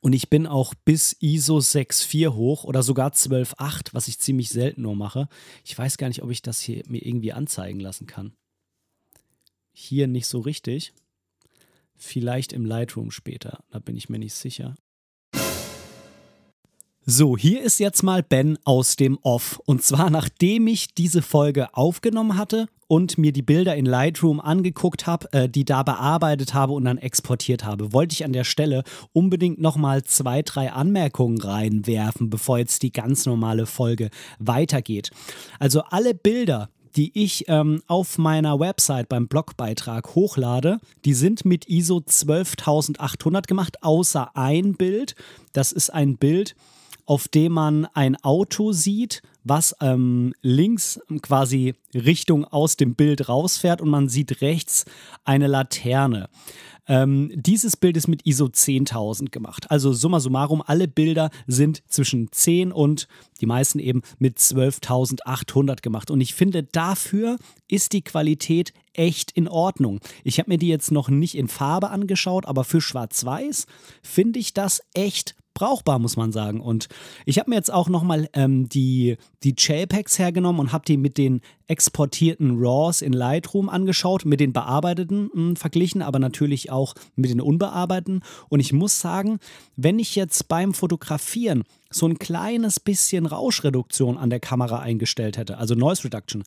Und 0.00 0.12
ich 0.12 0.30
bin 0.30 0.46
auch 0.46 0.74
bis 0.84 1.16
ISO 1.20 1.58
6.4 1.58 2.34
hoch 2.34 2.64
oder 2.64 2.82
sogar 2.82 3.10
12.8, 3.10 3.90
was 3.92 4.08
ich 4.08 4.18
ziemlich 4.18 4.48
selten 4.48 4.82
nur 4.82 4.96
mache. 4.96 5.28
Ich 5.64 5.76
weiß 5.76 5.98
gar 5.98 6.08
nicht, 6.08 6.22
ob 6.22 6.30
ich 6.30 6.42
das 6.42 6.60
hier 6.60 6.82
mir 6.86 7.04
irgendwie 7.04 7.32
anzeigen 7.32 7.80
lassen 7.80 8.06
kann. 8.06 8.32
Hier 9.72 10.06
nicht 10.06 10.26
so 10.26 10.40
richtig. 10.40 10.92
Vielleicht 11.96 12.52
im 12.52 12.64
Lightroom 12.64 13.10
später, 13.10 13.62
da 13.70 13.78
bin 13.78 13.96
ich 13.96 14.08
mir 14.08 14.18
nicht 14.18 14.34
sicher. 14.34 14.74
So, 17.04 17.36
hier 17.36 17.62
ist 17.62 17.78
jetzt 17.80 18.02
mal 18.02 18.22
Ben 18.22 18.58
aus 18.64 18.96
dem 18.96 19.18
Off. 19.22 19.60
Und 19.64 19.82
zwar 19.82 20.10
nachdem 20.10 20.66
ich 20.66 20.94
diese 20.94 21.22
Folge 21.22 21.74
aufgenommen 21.74 22.36
hatte 22.36 22.68
und 22.90 23.18
mir 23.18 23.30
die 23.30 23.42
Bilder 23.42 23.76
in 23.76 23.86
Lightroom 23.86 24.40
angeguckt 24.40 25.06
habe, 25.06 25.32
äh, 25.32 25.48
die 25.48 25.64
da 25.64 25.84
bearbeitet 25.84 26.54
habe 26.54 26.72
und 26.72 26.86
dann 26.86 26.98
exportiert 26.98 27.64
habe, 27.64 27.92
wollte 27.92 28.14
ich 28.14 28.24
an 28.24 28.32
der 28.32 28.42
Stelle 28.42 28.82
unbedingt 29.12 29.60
nochmal 29.60 30.02
zwei, 30.02 30.42
drei 30.42 30.72
Anmerkungen 30.72 31.40
reinwerfen, 31.40 32.30
bevor 32.30 32.58
jetzt 32.58 32.82
die 32.82 32.90
ganz 32.90 33.26
normale 33.26 33.66
Folge 33.66 34.10
weitergeht. 34.40 35.12
Also 35.60 35.82
alle 35.82 36.14
Bilder, 36.14 36.68
die 36.96 37.12
ich 37.14 37.44
ähm, 37.46 37.80
auf 37.86 38.18
meiner 38.18 38.58
Website 38.58 39.08
beim 39.08 39.28
Blogbeitrag 39.28 40.16
hochlade, 40.16 40.80
die 41.04 41.14
sind 41.14 41.44
mit 41.44 41.68
ISO 41.68 42.00
12800 42.00 43.46
gemacht, 43.46 43.84
außer 43.84 44.32
ein 44.34 44.74
Bild. 44.74 45.14
Das 45.52 45.70
ist 45.70 45.90
ein 45.90 46.16
Bild, 46.16 46.56
auf 47.10 47.26
dem 47.26 47.54
man 47.54 47.86
ein 47.86 48.14
Auto 48.22 48.70
sieht, 48.70 49.20
was 49.42 49.74
ähm, 49.80 50.32
links 50.42 51.00
quasi 51.22 51.74
Richtung 51.92 52.44
aus 52.44 52.76
dem 52.76 52.94
Bild 52.94 53.28
rausfährt 53.28 53.80
und 53.80 53.88
man 53.88 54.08
sieht 54.08 54.42
rechts 54.42 54.84
eine 55.24 55.48
Laterne. 55.48 56.28
Ähm, 56.86 57.32
dieses 57.34 57.76
Bild 57.76 57.96
ist 57.96 58.06
mit 58.06 58.24
ISO 58.26 58.44
10.000 58.44 59.30
gemacht. 59.30 59.72
Also 59.72 59.92
summa 59.92 60.20
summarum, 60.20 60.62
alle 60.64 60.86
Bilder 60.86 61.30
sind 61.48 61.82
zwischen 61.88 62.30
10 62.30 62.70
und 62.70 63.08
die 63.40 63.46
meisten 63.46 63.80
eben 63.80 64.02
mit 64.20 64.38
12.800 64.38 65.82
gemacht. 65.82 66.12
Und 66.12 66.20
ich 66.20 66.34
finde, 66.34 66.62
dafür 66.62 67.38
ist 67.66 67.92
die 67.92 68.02
Qualität 68.02 68.72
echt 68.94 69.30
in 69.32 69.48
Ordnung. 69.48 70.00
Ich 70.24 70.38
habe 70.38 70.50
mir 70.50 70.58
die 70.58 70.68
jetzt 70.68 70.90
noch 70.90 71.08
nicht 71.08 71.36
in 71.36 71.48
Farbe 71.48 71.90
angeschaut, 71.90 72.46
aber 72.46 72.64
für 72.64 72.80
Schwarz-Weiß 72.80 73.66
finde 74.02 74.38
ich 74.38 74.54
das 74.54 74.82
echt 74.94 75.34
brauchbar, 75.54 75.98
muss 75.98 76.16
man 76.16 76.32
sagen. 76.32 76.60
Und 76.60 76.88
ich 77.26 77.38
habe 77.38 77.50
mir 77.50 77.56
jetzt 77.56 77.72
auch 77.72 77.88
nochmal 77.88 78.28
ähm, 78.32 78.68
die, 78.68 79.16
die 79.42 79.54
JPEGs 79.56 80.18
hergenommen 80.18 80.60
und 80.60 80.72
habe 80.72 80.84
die 80.86 80.96
mit 80.96 81.18
den 81.18 81.40
exportierten 81.66 82.58
RAWs 82.58 83.02
in 83.02 83.12
Lightroom 83.12 83.68
angeschaut, 83.68 84.24
mit 84.24 84.40
den 84.40 84.52
bearbeiteten 84.52 85.24
mh, 85.24 85.32
hm, 85.34 85.56
verglichen, 85.56 86.02
aber 86.02 86.18
natürlich 86.18 86.70
auch 86.70 86.94
mit 87.14 87.30
den 87.30 87.40
unbearbeiteten. 87.40 88.22
Und 88.48 88.60
ich 88.60 88.72
muss 88.72 89.00
sagen, 89.00 89.38
wenn 89.76 89.98
ich 89.98 90.16
jetzt 90.16 90.48
beim 90.48 90.72
Fotografieren 90.72 91.64
so 91.90 92.06
ein 92.06 92.18
kleines 92.18 92.80
bisschen 92.80 93.26
Rauschreduktion 93.26 94.16
an 94.16 94.30
der 94.30 94.40
Kamera 94.40 94.78
eingestellt 94.78 95.36
hätte, 95.36 95.58
also 95.58 95.74
Noise 95.74 96.04
Reduction, 96.04 96.44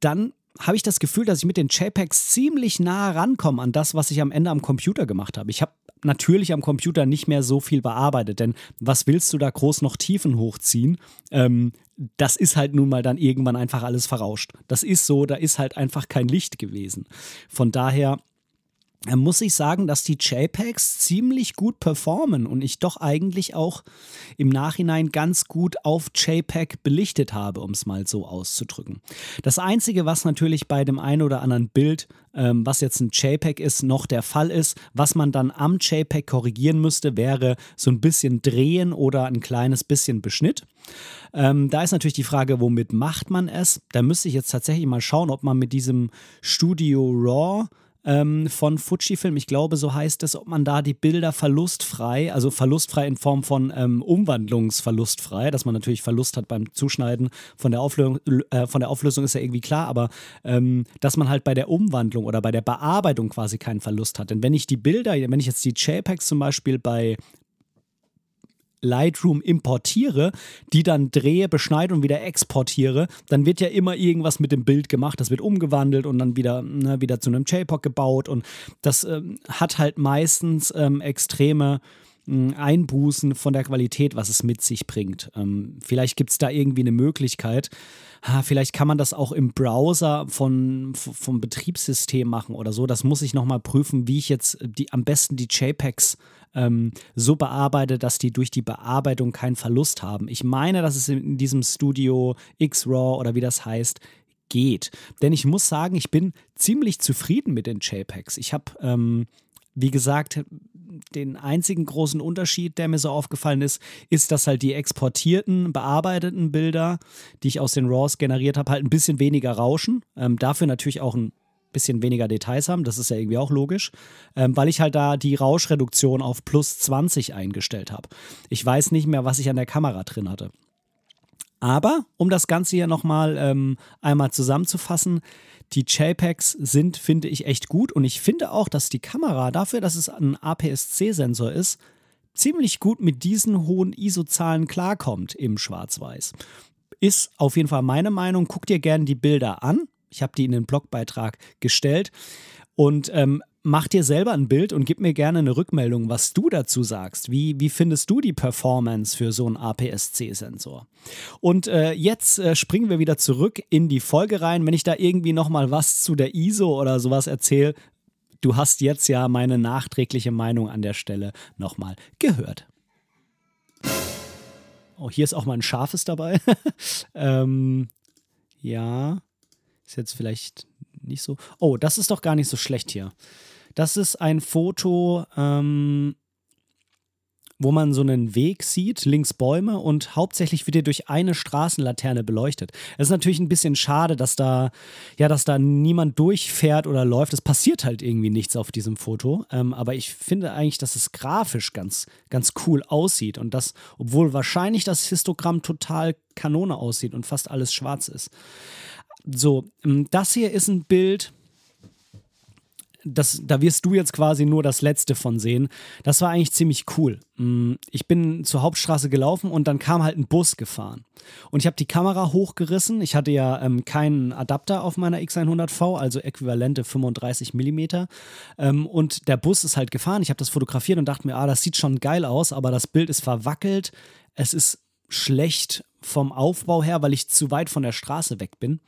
dann 0.00 0.32
habe 0.58 0.76
ich 0.76 0.82
das 0.82 1.00
Gefühl, 1.00 1.24
dass 1.24 1.38
ich 1.38 1.44
mit 1.44 1.56
den 1.56 1.68
JPEGs 1.68 2.28
ziemlich 2.28 2.80
nah 2.80 3.10
rankomme 3.10 3.62
an 3.62 3.72
das, 3.72 3.94
was 3.94 4.10
ich 4.10 4.20
am 4.20 4.30
Ende 4.30 4.50
am 4.50 4.62
Computer 4.62 5.06
gemacht 5.06 5.38
habe. 5.38 5.50
Ich 5.50 5.62
habe 5.62 5.72
natürlich 6.04 6.52
am 6.52 6.60
Computer 6.60 7.06
nicht 7.06 7.28
mehr 7.28 7.42
so 7.42 7.60
viel 7.60 7.80
bearbeitet, 7.80 8.40
denn 8.40 8.54
was 8.80 9.06
willst 9.06 9.32
du 9.32 9.38
da 9.38 9.50
groß 9.50 9.82
noch 9.82 9.96
Tiefen 9.96 10.36
hochziehen? 10.36 10.98
Ähm, 11.30 11.72
das 12.16 12.36
ist 12.36 12.56
halt 12.56 12.74
nun 12.74 12.88
mal 12.88 13.02
dann 13.02 13.18
irgendwann 13.18 13.56
einfach 13.56 13.82
alles 13.82 14.06
verrauscht. 14.06 14.52
Das 14.66 14.82
ist 14.82 15.06
so, 15.06 15.26
da 15.26 15.36
ist 15.36 15.58
halt 15.58 15.76
einfach 15.76 16.08
kein 16.08 16.28
Licht 16.28 16.58
gewesen. 16.58 17.04
Von 17.48 17.70
daher 17.70 18.18
muss 19.16 19.40
ich 19.40 19.54
sagen, 19.54 19.86
dass 19.86 20.04
die 20.04 20.16
JPEGs 20.18 20.98
ziemlich 21.00 21.56
gut 21.56 21.80
performen 21.80 22.46
und 22.46 22.62
ich 22.62 22.78
doch 22.78 22.98
eigentlich 22.98 23.54
auch 23.54 23.82
im 24.36 24.48
Nachhinein 24.48 25.10
ganz 25.10 25.46
gut 25.46 25.76
auf 25.84 26.08
JPEG 26.14 26.82
belichtet 26.82 27.32
habe, 27.32 27.60
um 27.60 27.72
es 27.72 27.84
mal 27.84 28.06
so 28.06 28.26
auszudrücken. 28.26 29.00
Das 29.42 29.58
Einzige, 29.58 30.06
was 30.06 30.24
natürlich 30.24 30.68
bei 30.68 30.84
dem 30.84 31.00
einen 31.00 31.22
oder 31.22 31.42
anderen 31.42 31.68
Bild, 31.68 32.06
ähm, 32.34 32.64
was 32.64 32.80
jetzt 32.80 33.00
ein 33.00 33.10
JPEG 33.12 33.58
ist, 33.58 33.82
noch 33.82 34.06
der 34.06 34.22
Fall 34.22 34.50
ist, 34.50 34.80
was 34.94 35.14
man 35.14 35.32
dann 35.32 35.50
am 35.50 35.78
JPEG 35.80 36.26
korrigieren 36.26 36.80
müsste, 36.80 37.16
wäre 37.16 37.56
so 37.76 37.90
ein 37.90 38.00
bisschen 38.00 38.40
Drehen 38.40 38.92
oder 38.92 39.26
ein 39.26 39.40
kleines 39.40 39.82
bisschen 39.82 40.22
Beschnitt. 40.22 40.64
Ähm, 41.34 41.70
da 41.70 41.82
ist 41.82 41.92
natürlich 41.92 42.14
die 42.14 42.22
Frage, 42.22 42.60
womit 42.60 42.92
macht 42.92 43.30
man 43.30 43.48
es? 43.48 43.82
Da 43.90 44.02
müsste 44.02 44.28
ich 44.28 44.34
jetzt 44.34 44.50
tatsächlich 44.50 44.86
mal 44.86 45.00
schauen, 45.00 45.30
ob 45.30 45.42
man 45.42 45.58
mit 45.58 45.72
diesem 45.72 46.10
Studio 46.40 47.10
RAW 47.12 47.66
ähm, 48.04 48.48
von 48.48 48.78
Fujifilm, 48.78 49.36
ich 49.36 49.46
glaube, 49.46 49.76
so 49.76 49.94
heißt 49.94 50.22
es, 50.22 50.36
ob 50.36 50.48
man 50.48 50.64
da 50.64 50.82
die 50.82 50.94
Bilder 50.94 51.32
verlustfrei, 51.32 52.32
also 52.32 52.50
verlustfrei 52.50 53.06
in 53.06 53.16
Form 53.16 53.42
von 53.42 53.72
ähm, 53.76 54.02
Umwandlungsverlustfrei, 54.02 55.50
dass 55.50 55.64
man 55.64 55.74
natürlich 55.74 56.02
Verlust 56.02 56.36
hat 56.36 56.48
beim 56.48 56.72
Zuschneiden 56.72 57.30
von 57.56 57.70
der 57.70 57.80
Auflösung, 57.80 58.18
äh, 58.50 58.66
von 58.66 58.80
der 58.80 58.90
Auflösung 58.90 59.24
ist 59.24 59.34
ja 59.34 59.40
irgendwie 59.40 59.60
klar, 59.60 59.86
aber 59.86 60.08
ähm, 60.44 60.84
dass 61.00 61.16
man 61.16 61.28
halt 61.28 61.44
bei 61.44 61.54
der 61.54 61.68
Umwandlung 61.68 62.24
oder 62.24 62.42
bei 62.42 62.50
der 62.50 62.62
Bearbeitung 62.62 63.28
quasi 63.28 63.58
keinen 63.58 63.80
Verlust 63.80 64.18
hat. 64.18 64.30
Denn 64.30 64.42
wenn 64.42 64.54
ich 64.54 64.66
die 64.66 64.76
Bilder, 64.76 65.12
wenn 65.12 65.40
ich 65.40 65.46
jetzt 65.46 65.64
die 65.64 65.74
JPEGs 65.74 66.26
zum 66.26 66.38
Beispiel 66.38 66.78
bei 66.78 67.16
Lightroom 68.82 69.40
importiere, 69.40 70.32
die 70.72 70.82
dann 70.82 71.10
drehe, 71.10 71.48
beschneide 71.48 71.94
und 71.94 72.02
wieder 72.02 72.22
exportiere, 72.22 73.06
dann 73.28 73.46
wird 73.46 73.60
ja 73.60 73.68
immer 73.68 73.96
irgendwas 73.96 74.40
mit 74.40 74.52
dem 74.52 74.64
Bild 74.64 74.88
gemacht. 74.88 75.20
Das 75.20 75.30
wird 75.30 75.40
umgewandelt 75.40 76.04
und 76.04 76.18
dann 76.18 76.36
wieder, 76.36 76.62
ne, 76.62 77.00
wieder 77.00 77.20
zu 77.20 77.30
einem 77.30 77.44
JPOG 77.46 77.82
gebaut. 77.82 78.28
Und 78.28 78.44
das 78.82 79.04
ähm, 79.04 79.38
hat 79.48 79.78
halt 79.78 79.98
meistens 79.98 80.72
ähm, 80.76 81.00
extreme 81.00 81.80
hm, 82.26 82.54
Einbußen 82.56 83.34
von 83.34 83.52
der 83.52 83.64
Qualität, 83.64 84.14
was 84.14 84.28
es 84.28 84.42
mit 84.42 84.60
sich 84.60 84.86
bringt. 84.86 85.30
Ähm, 85.34 85.78
vielleicht 85.80 86.16
gibt 86.16 86.30
es 86.30 86.38
da 86.38 86.50
irgendwie 86.50 86.82
eine 86.82 86.92
Möglichkeit. 86.92 87.70
Ha, 88.24 88.42
vielleicht 88.42 88.72
kann 88.72 88.86
man 88.86 88.98
das 88.98 89.14
auch 89.14 89.32
im 89.32 89.52
Browser 89.52 90.26
von, 90.28 90.92
vom 90.94 91.40
Betriebssystem 91.40 92.28
machen 92.28 92.54
oder 92.54 92.72
so. 92.72 92.86
Das 92.86 93.02
muss 93.02 93.22
ich 93.22 93.34
nochmal 93.34 93.58
prüfen, 93.58 94.06
wie 94.06 94.18
ich 94.18 94.28
jetzt 94.28 94.58
die, 94.60 94.92
am 94.92 95.02
besten 95.02 95.34
die 95.34 95.48
JPEGs 95.50 96.18
ähm, 96.54 96.92
so 97.14 97.36
bearbeite, 97.36 97.98
dass 97.98 98.18
die 98.18 98.32
durch 98.32 98.50
die 98.50 98.62
Bearbeitung 98.62 99.32
keinen 99.32 99.56
Verlust 99.56 100.02
haben. 100.02 100.28
Ich 100.28 100.44
meine, 100.44 100.82
dass 100.82 100.96
es 100.96 101.08
in 101.08 101.38
diesem 101.38 101.62
Studio 101.62 102.36
X-RAW 102.58 103.18
oder 103.18 103.34
wie 103.34 103.40
das 103.40 103.64
heißt, 103.64 104.00
geht. 104.48 104.90
Denn 105.22 105.32
ich 105.32 105.46
muss 105.46 105.68
sagen, 105.68 105.96
ich 105.96 106.10
bin 106.10 106.34
ziemlich 106.54 106.98
zufrieden 106.98 107.54
mit 107.54 107.66
den 107.66 107.78
JPEGs. 107.80 108.36
Ich 108.36 108.52
habe, 108.52 108.64
ähm, 108.80 109.26
wie 109.74 109.90
gesagt, 109.90 110.44
den 111.14 111.36
einzigen 111.36 111.86
großen 111.86 112.20
Unterschied, 112.20 112.76
der 112.76 112.88
mir 112.88 112.98
so 112.98 113.08
aufgefallen 113.08 113.62
ist, 113.62 113.80
ist, 114.10 114.30
dass 114.30 114.46
halt 114.46 114.60
die 114.60 114.74
exportierten, 114.74 115.72
bearbeiteten 115.72 116.52
Bilder, 116.52 116.98
die 117.42 117.48
ich 117.48 117.60
aus 117.60 117.72
den 117.72 117.86
RAWs 117.86 118.18
generiert 118.18 118.58
habe, 118.58 118.70
halt 118.70 118.84
ein 118.84 118.90
bisschen 118.90 119.18
weniger 119.18 119.52
rauschen. 119.52 120.04
Ähm, 120.16 120.38
dafür 120.38 120.66
natürlich 120.66 121.00
auch 121.00 121.14
ein 121.14 121.32
bisschen 121.72 122.02
weniger 122.02 122.28
Details 122.28 122.68
haben, 122.68 122.84
das 122.84 122.98
ist 122.98 123.10
ja 123.10 123.16
irgendwie 123.16 123.38
auch 123.38 123.50
logisch, 123.50 123.90
ähm, 124.36 124.56
weil 124.56 124.68
ich 124.68 124.80
halt 124.80 124.94
da 124.94 125.16
die 125.16 125.34
Rauschreduktion 125.34 126.22
auf 126.22 126.44
plus 126.44 126.78
20 126.78 127.34
eingestellt 127.34 127.92
habe. 127.92 128.08
Ich 128.48 128.64
weiß 128.64 128.92
nicht 128.92 129.06
mehr, 129.06 129.24
was 129.24 129.38
ich 129.38 129.48
an 129.48 129.56
der 129.56 129.66
Kamera 129.66 130.04
drin 130.04 130.28
hatte. 130.28 130.50
Aber 131.60 132.04
um 132.16 132.28
das 132.28 132.48
Ganze 132.48 132.74
hier 132.74 132.88
nochmal 132.88 133.36
ähm, 133.38 133.76
einmal 134.00 134.32
zusammenzufassen, 134.32 135.20
die 135.74 135.84
JPEGs 135.86 136.52
sind, 136.52 136.96
finde 136.96 137.28
ich, 137.28 137.46
echt 137.46 137.68
gut 137.68 137.92
und 137.92 138.04
ich 138.04 138.20
finde 138.20 138.50
auch, 138.50 138.68
dass 138.68 138.88
die 138.88 138.98
Kamera 138.98 139.50
dafür, 139.50 139.80
dass 139.80 139.94
es 139.94 140.08
ein 140.08 140.36
APS-C-Sensor 140.36 141.52
ist, 141.52 141.78
ziemlich 142.34 142.80
gut 142.80 143.00
mit 143.00 143.22
diesen 143.24 143.66
hohen 143.66 143.92
ISO-Zahlen 143.92 144.66
klarkommt 144.66 145.34
im 145.34 145.58
Schwarz-Weiß. 145.58 146.32
Ist 147.00 147.30
auf 147.36 147.56
jeden 147.56 147.68
Fall 147.68 147.82
meine 147.82 148.10
Meinung. 148.10 148.46
Guck 148.46 148.66
dir 148.66 148.78
gerne 148.78 149.04
die 149.04 149.14
Bilder 149.14 149.62
an. 149.62 149.88
Ich 150.12 150.22
habe 150.22 150.32
die 150.36 150.44
in 150.44 150.52
den 150.52 150.66
Blogbeitrag 150.66 151.38
gestellt. 151.60 152.12
Und 152.74 153.10
ähm, 153.12 153.42
mach 153.62 153.86
dir 153.86 154.02
selber 154.02 154.32
ein 154.32 154.48
Bild 154.48 154.72
und 154.72 154.84
gib 154.84 155.00
mir 155.00 155.12
gerne 155.12 155.40
eine 155.40 155.56
Rückmeldung, 155.56 156.08
was 156.08 156.32
du 156.32 156.48
dazu 156.48 156.82
sagst. 156.82 157.30
Wie, 157.30 157.58
wie 157.60 157.68
findest 157.68 158.10
du 158.10 158.20
die 158.20 158.32
Performance 158.32 159.16
für 159.16 159.32
so 159.32 159.46
einen 159.46 159.56
APS-C-Sensor? 159.56 160.86
Und 161.40 161.66
äh, 161.66 161.92
jetzt 161.92 162.38
äh, 162.38 162.56
springen 162.56 162.90
wir 162.90 162.98
wieder 162.98 163.18
zurück 163.18 163.62
in 163.70 163.88
die 163.88 164.00
Folge 164.00 164.40
rein. 164.40 164.66
Wenn 164.66 164.74
ich 164.74 164.84
da 164.84 164.94
irgendwie 164.96 165.32
nochmal 165.32 165.70
was 165.70 166.02
zu 166.02 166.14
der 166.14 166.34
ISO 166.34 166.80
oder 166.80 166.98
sowas 167.00 167.26
erzähle, 167.26 167.74
du 168.40 168.56
hast 168.56 168.80
jetzt 168.80 169.08
ja 169.08 169.28
meine 169.28 169.58
nachträgliche 169.58 170.30
Meinung 170.30 170.68
an 170.68 170.82
der 170.82 170.94
Stelle 170.94 171.32
nochmal 171.56 171.96
gehört. 172.18 172.66
Oh, 174.98 175.10
hier 175.10 175.24
ist 175.24 175.34
auch 175.34 175.46
mal 175.46 175.54
ein 175.54 175.62
scharfes 175.62 176.04
dabei. 176.04 176.40
ähm, 177.14 177.88
ja. 178.60 179.20
Ist 179.92 179.96
jetzt 179.96 180.12
vielleicht 180.14 180.66
nicht 181.02 181.20
so. 181.20 181.36
Oh, 181.58 181.76
das 181.76 181.98
ist 181.98 182.10
doch 182.10 182.22
gar 182.22 182.34
nicht 182.34 182.48
so 182.48 182.56
schlecht 182.56 182.90
hier. 182.90 183.12
Das 183.74 183.98
ist 183.98 184.16
ein 184.16 184.40
Foto, 184.40 185.26
ähm, 185.36 186.16
wo 187.58 187.72
man 187.72 187.92
so 187.92 188.00
einen 188.00 188.34
Weg 188.34 188.62
sieht, 188.62 189.04
links 189.04 189.34
Bäume 189.34 189.78
und 189.78 190.16
hauptsächlich 190.16 190.66
wird 190.66 190.76
er 190.76 190.82
durch 190.82 191.10
eine 191.10 191.34
Straßenlaterne 191.34 192.24
beleuchtet. 192.24 192.72
Es 192.96 193.08
ist 193.08 193.10
natürlich 193.10 193.38
ein 193.38 193.50
bisschen 193.50 193.76
schade, 193.76 194.16
dass 194.16 194.34
da, 194.34 194.70
ja, 195.18 195.28
dass 195.28 195.44
da 195.44 195.58
niemand 195.58 196.18
durchfährt 196.18 196.86
oder 196.86 197.04
läuft. 197.04 197.34
Es 197.34 197.42
passiert 197.42 197.84
halt 197.84 198.00
irgendwie 198.00 198.30
nichts 198.30 198.56
auf 198.56 198.72
diesem 198.72 198.96
Foto. 198.96 199.44
Ähm, 199.50 199.74
aber 199.74 199.94
ich 199.94 200.14
finde 200.14 200.54
eigentlich, 200.54 200.78
dass 200.78 200.96
es 200.96 201.12
grafisch 201.12 201.74
ganz, 201.74 202.06
ganz 202.30 202.54
cool 202.66 202.82
aussieht 202.84 203.36
und 203.36 203.52
das, 203.52 203.74
obwohl 203.98 204.32
wahrscheinlich 204.32 204.84
das 204.84 205.04
Histogramm 205.04 205.60
total 205.60 206.16
Kanone 206.34 206.76
aussieht 206.76 207.12
und 207.12 207.26
fast 207.26 207.50
alles 207.50 207.74
schwarz 207.74 208.08
ist. 208.08 208.30
So, 209.24 209.64
ähm, 209.84 210.06
das 210.10 210.32
hier 210.32 210.50
ist 210.50 210.68
ein 210.68 210.84
Bild. 210.84 211.32
das, 213.04 213.42
da 213.44 213.60
wirst 213.60 213.84
du 213.84 213.94
jetzt 213.94 214.12
quasi 214.12 214.44
nur 214.46 214.62
das 214.62 214.80
Letzte 214.80 215.16
von 215.16 215.40
sehen. 215.40 215.68
Das 216.04 216.20
war 216.20 216.30
eigentlich 216.30 216.52
ziemlich 216.52 216.84
cool. 216.96 217.18
Mm, 217.36 217.74
ich 217.90 218.06
bin 218.06 218.44
zur 218.44 218.62
Hauptstraße 218.62 219.08
gelaufen 219.08 219.50
und 219.50 219.66
dann 219.66 219.80
kam 219.80 220.02
halt 220.04 220.16
ein 220.16 220.28
Bus 220.28 220.56
gefahren. 220.56 221.04
Und 221.50 221.60
ich 221.60 221.66
habe 221.66 221.76
die 221.76 221.86
Kamera 221.86 222.32
hochgerissen. 222.32 223.00
Ich 223.00 223.16
hatte 223.16 223.32
ja 223.32 223.60
ähm, 223.60 223.84
keinen 223.84 224.32
Adapter 224.32 224.84
auf 224.84 224.96
meiner 224.96 225.18
X100V, 225.18 225.98
also 225.98 226.20
äquivalente 226.20 226.84
35 226.84 227.54
mm. 227.54 227.80
Ähm, 228.58 228.86
und 228.86 229.26
der 229.28 229.36
Bus 229.36 229.64
ist 229.64 229.76
halt 229.76 229.90
gefahren. 229.90 230.22
Ich 230.22 230.30
habe 230.30 230.38
das 230.38 230.48
fotografiert 230.48 230.98
und 230.98 231.06
dachte 231.06 231.26
mir, 231.26 231.36
ah, 231.36 231.46
das 231.46 231.62
sieht 231.62 231.76
schon 231.76 231.98
geil 231.98 232.24
aus, 232.24 232.52
aber 232.52 232.70
das 232.70 232.86
Bild 232.86 233.10
ist 233.10 233.22
verwackelt. 233.22 233.90
Es 234.34 234.54
ist 234.54 234.78
schlecht 235.08 235.84
vom 236.02 236.32
Aufbau 236.32 236.82
her, 236.82 237.02
weil 237.02 237.12
ich 237.12 237.28
zu 237.28 237.50
weit 237.50 237.70
von 237.70 237.82
der 237.82 237.92
Straße 237.92 238.40
weg 238.40 238.58
bin. 238.60 238.80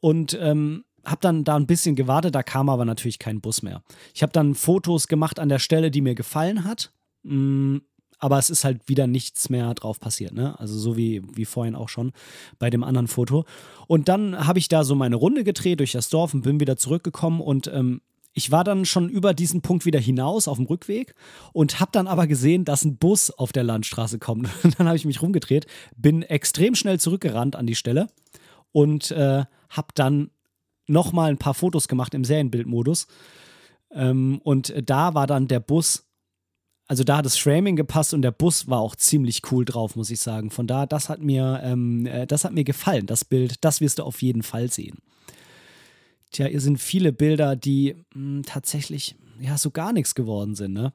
Und 0.00 0.38
ähm, 0.40 0.84
habe 1.04 1.20
dann 1.20 1.44
da 1.44 1.56
ein 1.56 1.66
bisschen 1.66 1.96
gewartet, 1.96 2.34
da 2.34 2.42
kam 2.42 2.68
aber 2.68 2.84
natürlich 2.84 3.18
kein 3.18 3.40
Bus 3.40 3.62
mehr. 3.62 3.82
Ich 4.14 4.22
habe 4.22 4.32
dann 4.32 4.54
Fotos 4.54 5.08
gemacht 5.08 5.40
an 5.40 5.48
der 5.48 5.58
Stelle, 5.58 5.90
die 5.90 6.00
mir 6.00 6.14
gefallen 6.14 6.64
hat. 6.64 6.92
Mm, 7.22 7.78
aber 8.18 8.38
es 8.38 8.50
ist 8.50 8.64
halt 8.64 8.88
wieder 8.88 9.06
nichts 9.06 9.48
mehr 9.48 9.72
drauf 9.74 10.00
passiert, 10.00 10.32
ne? 10.32 10.58
Also 10.58 10.76
so 10.76 10.96
wie, 10.96 11.22
wie 11.36 11.44
vorhin 11.44 11.76
auch 11.76 11.88
schon 11.88 12.12
bei 12.58 12.68
dem 12.68 12.82
anderen 12.82 13.06
Foto. 13.06 13.44
Und 13.86 14.08
dann 14.08 14.46
habe 14.46 14.58
ich 14.58 14.68
da 14.68 14.82
so 14.82 14.96
meine 14.96 15.16
Runde 15.16 15.44
gedreht 15.44 15.78
durch 15.78 15.92
das 15.92 16.08
Dorf 16.08 16.34
und 16.34 16.42
bin 16.42 16.58
wieder 16.58 16.76
zurückgekommen 16.76 17.40
und 17.40 17.68
ähm, 17.68 18.00
ich 18.32 18.50
war 18.50 18.64
dann 18.64 18.84
schon 18.84 19.08
über 19.08 19.34
diesen 19.34 19.62
Punkt 19.62 19.84
wieder 19.84 19.98
hinaus 19.98 20.48
auf 20.48 20.58
dem 20.58 20.66
Rückweg 20.66 21.14
und 21.52 21.80
habe 21.80 21.90
dann 21.92 22.06
aber 22.06 22.26
gesehen, 22.26 22.64
dass 22.64 22.84
ein 22.84 22.96
Bus 22.96 23.30
auf 23.30 23.52
der 23.52 23.64
Landstraße 23.64 24.18
kommt. 24.18 24.48
Und 24.62 24.74
dann 24.78 24.86
habe 24.86 24.96
ich 24.96 25.04
mich 25.04 25.22
rumgedreht, 25.22 25.66
bin 25.96 26.22
extrem 26.22 26.74
schnell 26.74 27.00
zurückgerannt 27.00 27.56
an 27.56 27.66
die 27.66 27.74
Stelle 27.74 28.08
und 28.72 29.10
äh, 29.10 29.44
habe 29.70 29.88
dann 29.94 30.30
nochmal 30.86 31.30
ein 31.30 31.38
paar 31.38 31.54
Fotos 31.54 31.88
gemacht 31.88 32.14
im 32.14 32.24
Serienbildmodus. 32.24 33.06
Ähm, 33.90 34.40
und 34.44 34.72
da 34.84 35.14
war 35.14 35.26
dann 35.26 35.48
der 35.48 35.60
Bus, 35.60 36.06
also 36.86 37.04
da 37.04 37.18
hat 37.18 37.24
das 37.24 37.36
Framing 37.36 37.76
gepasst 37.76 38.14
und 38.14 38.22
der 38.22 38.30
Bus 38.30 38.68
war 38.68 38.80
auch 38.80 38.96
ziemlich 38.96 39.42
cool 39.50 39.64
drauf, 39.64 39.96
muss 39.96 40.10
ich 40.10 40.20
sagen. 40.20 40.50
Von 40.50 40.66
da, 40.66 40.86
das 40.86 41.08
hat 41.08 41.20
mir, 41.20 41.60
ähm, 41.62 42.06
äh, 42.06 42.26
das 42.26 42.44
hat 42.44 42.52
mir 42.52 42.64
gefallen, 42.64 43.06
das 43.06 43.24
Bild, 43.24 43.64
das 43.64 43.80
wirst 43.80 43.98
du 43.98 44.04
auf 44.04 44.22
jeden 44.22 44.42
Fall 44.42 44.70
sehen. 44.70 44.98
Tja, 46.30 46.46
hier 46.46 46.60
sind 46.60 46.78
viele 46.78 47.12
Bilder, 47.12 47.56
die 47.56 47.94
mh, 48.14 48.36
hm, 48.38 48.42
tatsächlich 48.44 49.16
ja 49.40 49.56
so 49.56 49.70
gar 49.70 49.92
nichts 49.92 50.14
geworden 50.14 50.54
sind, 50.54 50.72
ne? 50.72 50.92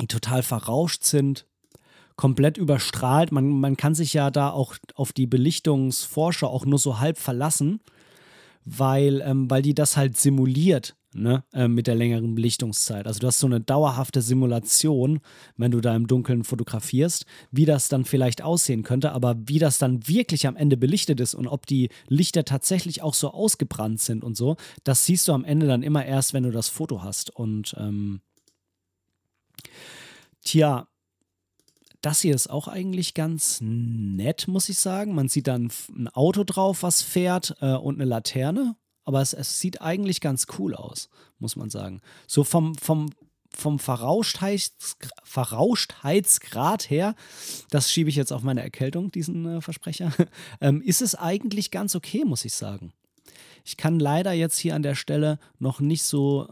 Die 0.00 0.06
total 0.06 0.42
verrauscht 0.42 1.04
sind, 1.04 1.46
komplett 2.16 2.56
überstrahlt. 2.56 3.30
Man, 3.30 3.60
man 3.60 3.76
kann 3.76 3.94
sich 3.94 4.14
ja 4.14 4.30
da 4.30 4.50
auch 4.50 4.76
auf 4.94 5.12
die 5.12 5.26
Belichtungsforscher 5.26 6.48
auch 6.48 6.64
nur 6.64 6.78
so 6.78 6.98
halb 6.98 7.18
verlassen 7.18 7.80
weil, 8.64 9.20
ähm, 9.22 9.50
weil 9.50 9.62
die 9.62 9.74
das 9.74 9.96
halt 9.96 10.16
simuliert. 10.16 10.96
Ne, 11.14 11.44
äh, 11.52 11.68
mit 11.68 11.88
der 11.88 11.94
längeren 11.94 12.34
Belichtungszeit. 12.34 13.06
Also 13.06 13.20
du 13.20 13.26
hast 13.26 13.38
so 13.38 13.46
eine 13.46 13.60
dauerhafte 13.60 14.22
Simulation, 14.22 15.20
wenn 15.58 15.70
du 15.70 15.82
da 15.82 15.94
im 15.94 16.06
Dunkeln 16.06 16.42
fotografierst, 16.42 17.26
wie 17.50 17.66
das 17.66 17.88
dann 17.88 18.06
vielleicht 18.06 18.40
aussehen 18.40 18.82
könnte, 18.82 19.12
aber 19.12 19.36
wie 19.44 19.58
das 19.58 19.76
dann 19.76 20.08
wirklich 20.08 20.46
am 20.46 20.56
Ende 20.56 20.78
belichtet 20.78 21.20
ist 21.20 21.34
und 21.34 21.46
ob 21.46 21.66
die 21.66 21.90
Lichter 22.08 22.46
tatsächlich 22.46 23.02
auch 23.02 23.12
so 23.12 23.30
ausgebrannt 23.30 24.00
sind 24.00 24.24
und 24.24 24.38
so, 24.38 24.56
das 24.84 25.04
siehst 25.04 25.28
du 25.28 25.34
am 25.34 25.44
Ende 25.44 25.66
dann 25.66 25.82
immer 25.82 26.02
erst, 26.02 26.32
wenn 26.32 26.44
du 26.44 26.50
das 26.50 26.70
Foto 26.70 27.02
hast. 27.02 27.28
Und 27.28 27.74
ähm, 27.78 28.22
tja, 30.42 30.88
das 32.00 32.20
hier 32.20 32.34
ist 32.34 32.50
auch 32.50 32.68
eigentlich 32.68 33.14
ganz 33.14 33.60
nett, 33.60 34.48
muss 34.48 34.68
ich 34.68 34.78
sagen. 34.78 35.14
Man 35.14 35.28
sieht 35.28 35.46
dann 35.46 35.70
ein 35.94 36.08
Auto 36.08 36.42
drauf, 36.44 36.82
was 36.82 37.02
fährt 37.02 37.56
äh, 37.60 37.74
und 37.74 37.96
eine 37.96 38.08
Laterne. 38.08 38.76
Aber 39.04 39.20
es, 39.20 39.32
es, 39.32 39.58
sieht 39.58 39.80
eigentlich 39.80 40.20
ganz 40.20 40.46
cool 40.58 40.74
aus, 40.74 41.08
muss 41.38 41.56
man 41.56 41.70
sagen. 41.70 42.00
So 42.26 42.44
vom, 42.44 42.74
vom, 42.76 43.10
vom 43.50 43.78
Verrauschtheits, 43.78 44.96
Verrauschtheitsgrad 45.24 46.88
her, 46.88 47.14
das 47.70 47.90
schiebe 47.90 48.10
ich 48.10 48.16
jetzt 48.16 48.32
auf 48.32 48.42
meine 48.42 48.62
Erkältung, 48.62 49.10
diesen 49.10 49.46
äh, 49.46 49.60
Versprecher, 49.60 50.12
ähm, 50.60 50.80
ist 50.82 51.02
es 51.02 51.14
eigentlich 51.14 51.70
ganz 51.70 51.94
okay, 51.94 52.24
muss 52.24 52.44
ich 52.44 52.54
sagen. 52.54 52.92
Ich 53.64 53.76
kann 53.76 54.00
leider 54.00 54.32
jetzt 54.32 54.58
hier 54.58 54.74
an 54.74 54.82
der 54.82 54.96
Stelle 54.96 55.38
noch 55.58 55.80
nicht 55.80 56.02
so 56.02 56.48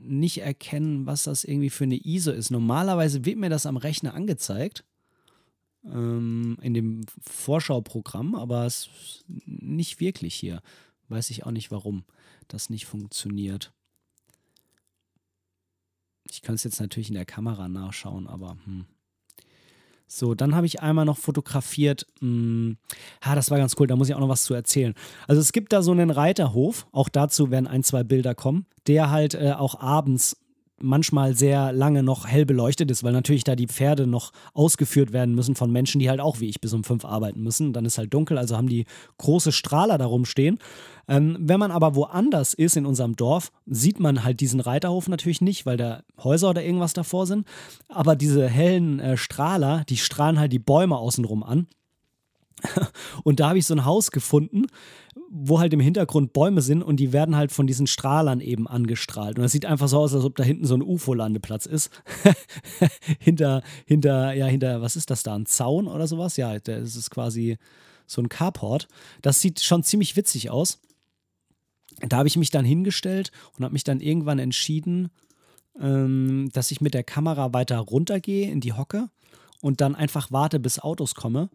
nicht 0.00 0.38
erkennen, 0.38 1.06
was 1.06 1.24
das 1.24 1.42
irgendwie 1.42 1.70
für 1.70 1.84
eine 1.84 1.96
ISO 1.96 2.30
ist. 2.30 2.50
Normalerweise 2.50 3.24
wird 3.24 3.38
mir 3.38 3.50
das 3.50 3.66
am 3.66 3.76
Rechner 3.76 4.14
angezeigt 4.14 4.84
ähm, 5.84 6.56
in 6.60 6.74
dem 6.74 7.00
Vorschauprogramm, 7.20 8.34
aber 8.34 8.66
es 8.66 8.88
ist 9.02 9.24
nicht 9.26 10.00
wirklich 10.00 10.34
hier. 10.34 10.60
Weiß 11.08 11.30
ich 11.30 11.44
auch 11.44 11.50
nicht, 11.50 11.70
warum 11.70 12.04
das 12.48 12.70
nicht 12.70 12.86
funktioniert. 12.86 13.72
Ich 16.30 16.42
kann 16.42 16.54
es 16.54 16.64
jetzt 16.64 16.80
natürlich 16.80 17.08
in 17.08 17.14
der 17.14 17.26
Kamera 17.26 17.68
nachschauen, 17.68 18.26
aber 18.26 18.56
hm. 18.64 18.86
So, 20.06 20.34
dann 20.34 20.54
habe 20.54 20.66
ich 20.66 20.80
einmal 20.80 21.06
noch 21.06 21.18
fotografiert. 21.18 22.06
Hm, 22.20 22.76
ah, 23.20 23.34
das 23.34 23.50
war 23.50 23.58
ganz 23.58 23.74
cool, 23.78 23.86
da 23.86 23.96
muss 23.96 24.08
ich 24.08 24.14
auch 24.14 24.20
noch 24.20 24.28
was 24.28 24.44
zu 24.44 24.54
erzählen. 24.54 24.94
Also 25.26 25.40
es 25.40 25.50
gibt 25.52 25.72
da 25.72 25.82
so 25.82 25.92
einen 25.92 26.10
Reiterhof, 26.10 26.86
auch 26.92 27.08
dazu 27.08 27.50
werden 27.50 27.66
ein, 27.66 27.82
zwei 27.82 28.04
Bilder 28.04 28.34
kommen, 28.34 28.66
der 28.86 29.10
halt 29.10 29.34
äh, 29.34 29.52
auch 29.52 29.80
abends 29.80 30.36
manchmal 30.84 31.34
sehr 31.34 31.72
lange 31.72 32.02
noch 32.02 32.26
hell 32.26 32.46
beleuchtet 32.46 32.90
ist, 32.90 33.02
weil 33.02 33.12
natürlich 33.12 33.44
da 33.44 33.56
die 33.56 33.66
Pferde 33.66 34.06
noch 34.06 34.32
ausgeführt 34.52 35.12
werden 35.12 35.34
müssen 35.34 35.54
von 35.54 35.72
Menschen, 35.72 35.98
die 35.98 36.08
halt 36.08 36.20
auch 36.20 36.40
wie 36.40 36.48
ich 36.48 36.60
bis 36.60 36.72
um 36.72 36.84
fünf 36.84 37.04
arbeiten 37.04 37.42
müssen. 37.42 37.72
Dann 37.72 37.84
ist 37.84 37.98
halt 37.98 38.14
dunkel, 38.14 38.38
also 38.38 38.56
haben 38.56 38.68
die 38.68 38.84
große 39.18 39.52
Strahler 39.52 39.98
darum 39.98 40.24
stehen. 40.24 40.58
Ähm, 41.08 41.36
wenn 41.40 41.60
man 41.60 41.70
aber 41.70 41.94
woanders 41.96 42.54
ist 42.54 42.76
in 42.76 42.86
unserem 42.86 43.16
Dorf, 43.16 43.50
sieht 43.66 44.00
man 44.00 44.24
halt 44.24 44.40
diesen 44.40 44.60
Reiterhof 44.60 45.08
natürlich 45.08 45.40
nicht, 45.40 45.66
weil 45.66 45.76
da 45.76 46.02
Häuser 46.22 46.50
oder 46.50 46.64
irgendwas 46.64 46.92
davor 46.92 47.26
sind. 47.26 47.46
Aber 47.88 48.16
diese 48.16 48.48
hellen 48.48 49.00
äh, 49.00 49.16
Strahler, 49.16 49.84
die 49.88 49.96
strahlen 49.96 50.38
halt 50.38 50.52
die 50.52 50.58
Bäume 50.58 50.96
außenrum 50.96 51.42
an. 51.42 51.66
Und 53.24 53.40
da 53.40 53.48
habe 53.48 53.58
ich 53.58 53.66
so 53.66 53.74
ein 53.74 53.84
Haus 53.84 54.10
gefunden, 54.10 54.66
wo 55.30 55.60
halt 55.60 55.72
im 55.72 55.80
Hintergrund 55.80 56.32
Bäume 56.32 56.62
sind 56.62 56.82
und 56.82 56.96
die 56.96 57.12
werden 57.12 57.36
halt 57.36 57.52
von 57.52 57.66
diesen 57.66 57.86
Strahlern 57.86 58.40
eben 58.40 58.66
angestrahlt. 58.66 59.36
Und 59.36 59.42
das 59.42 59.52
sieht 59.52 59.66
einfach 59.66 59.88
so 59.88 59.98
aus, 59.98 60.14
als 60.14 60.24
ob 60.24 60.36
da 60.36 60.44
hinten 60.44 60.66
so 60.66 60.74
ein 60.74 60.82
UFO-Landeplatz 60.82 61.66
ist. 61.66 61.90
hinter, 63.18 63.62
hinter, 63.86 64.32
ja, 64.32 64.46
hinter, 64.46 64.80
was 64.80 64.96
ist 64.96 65.10
das 65.10 65.22
da? 65.22 65.34
Ein 65.34 65.46
Zaun 65.46 65.86
oder 65.88 66.06
sowas? 66.06 66.36
Ja, 66.36 66.58
das 66.58 66.96
ist 66.96 67.10
quasi 67.10 67.58
so 68.06 68.22
ein 68.22 68.28
Carport. 68.28 68.88
Das 69.22 69.40
sieht 69.40 69.60
schon 69.60 69.82
ziemlich 69.82 70.16
witzig 70.16 70.50
aus. 70.50 70.80
Da 72.00 72.18
habe 72.18 72.28
ich 72.28 72.36
mich 72.36 72.50
dann 72.50 72.64
hingestellt 72.64 73.30
und 73.56 73.64
habe 73.64 73.72
mich 73.72 73.84
dann 73.84 74.00
irgendwann 74.00 74.38
entschieden, 74.38 75.10
ähm, 75.80 76.50
dass 76.52 76.70
ich 76.70 76.80
mit 76.80 76.94
der 76.94 77.04
Kamera 77.04 77.52
weiter 77.52 77.78
runtergehe 77.78 78.50
in 78.50 78.60
die 78.60 78.72
Hocke 78.72 79.08
und 79.60 79.80
dann 79.80 79.94
einfach 79.94 80.32
warte, 80.32 80.60
bis 80.60 80.78
Autos 80.78 81.14
kommen 81.14 81.50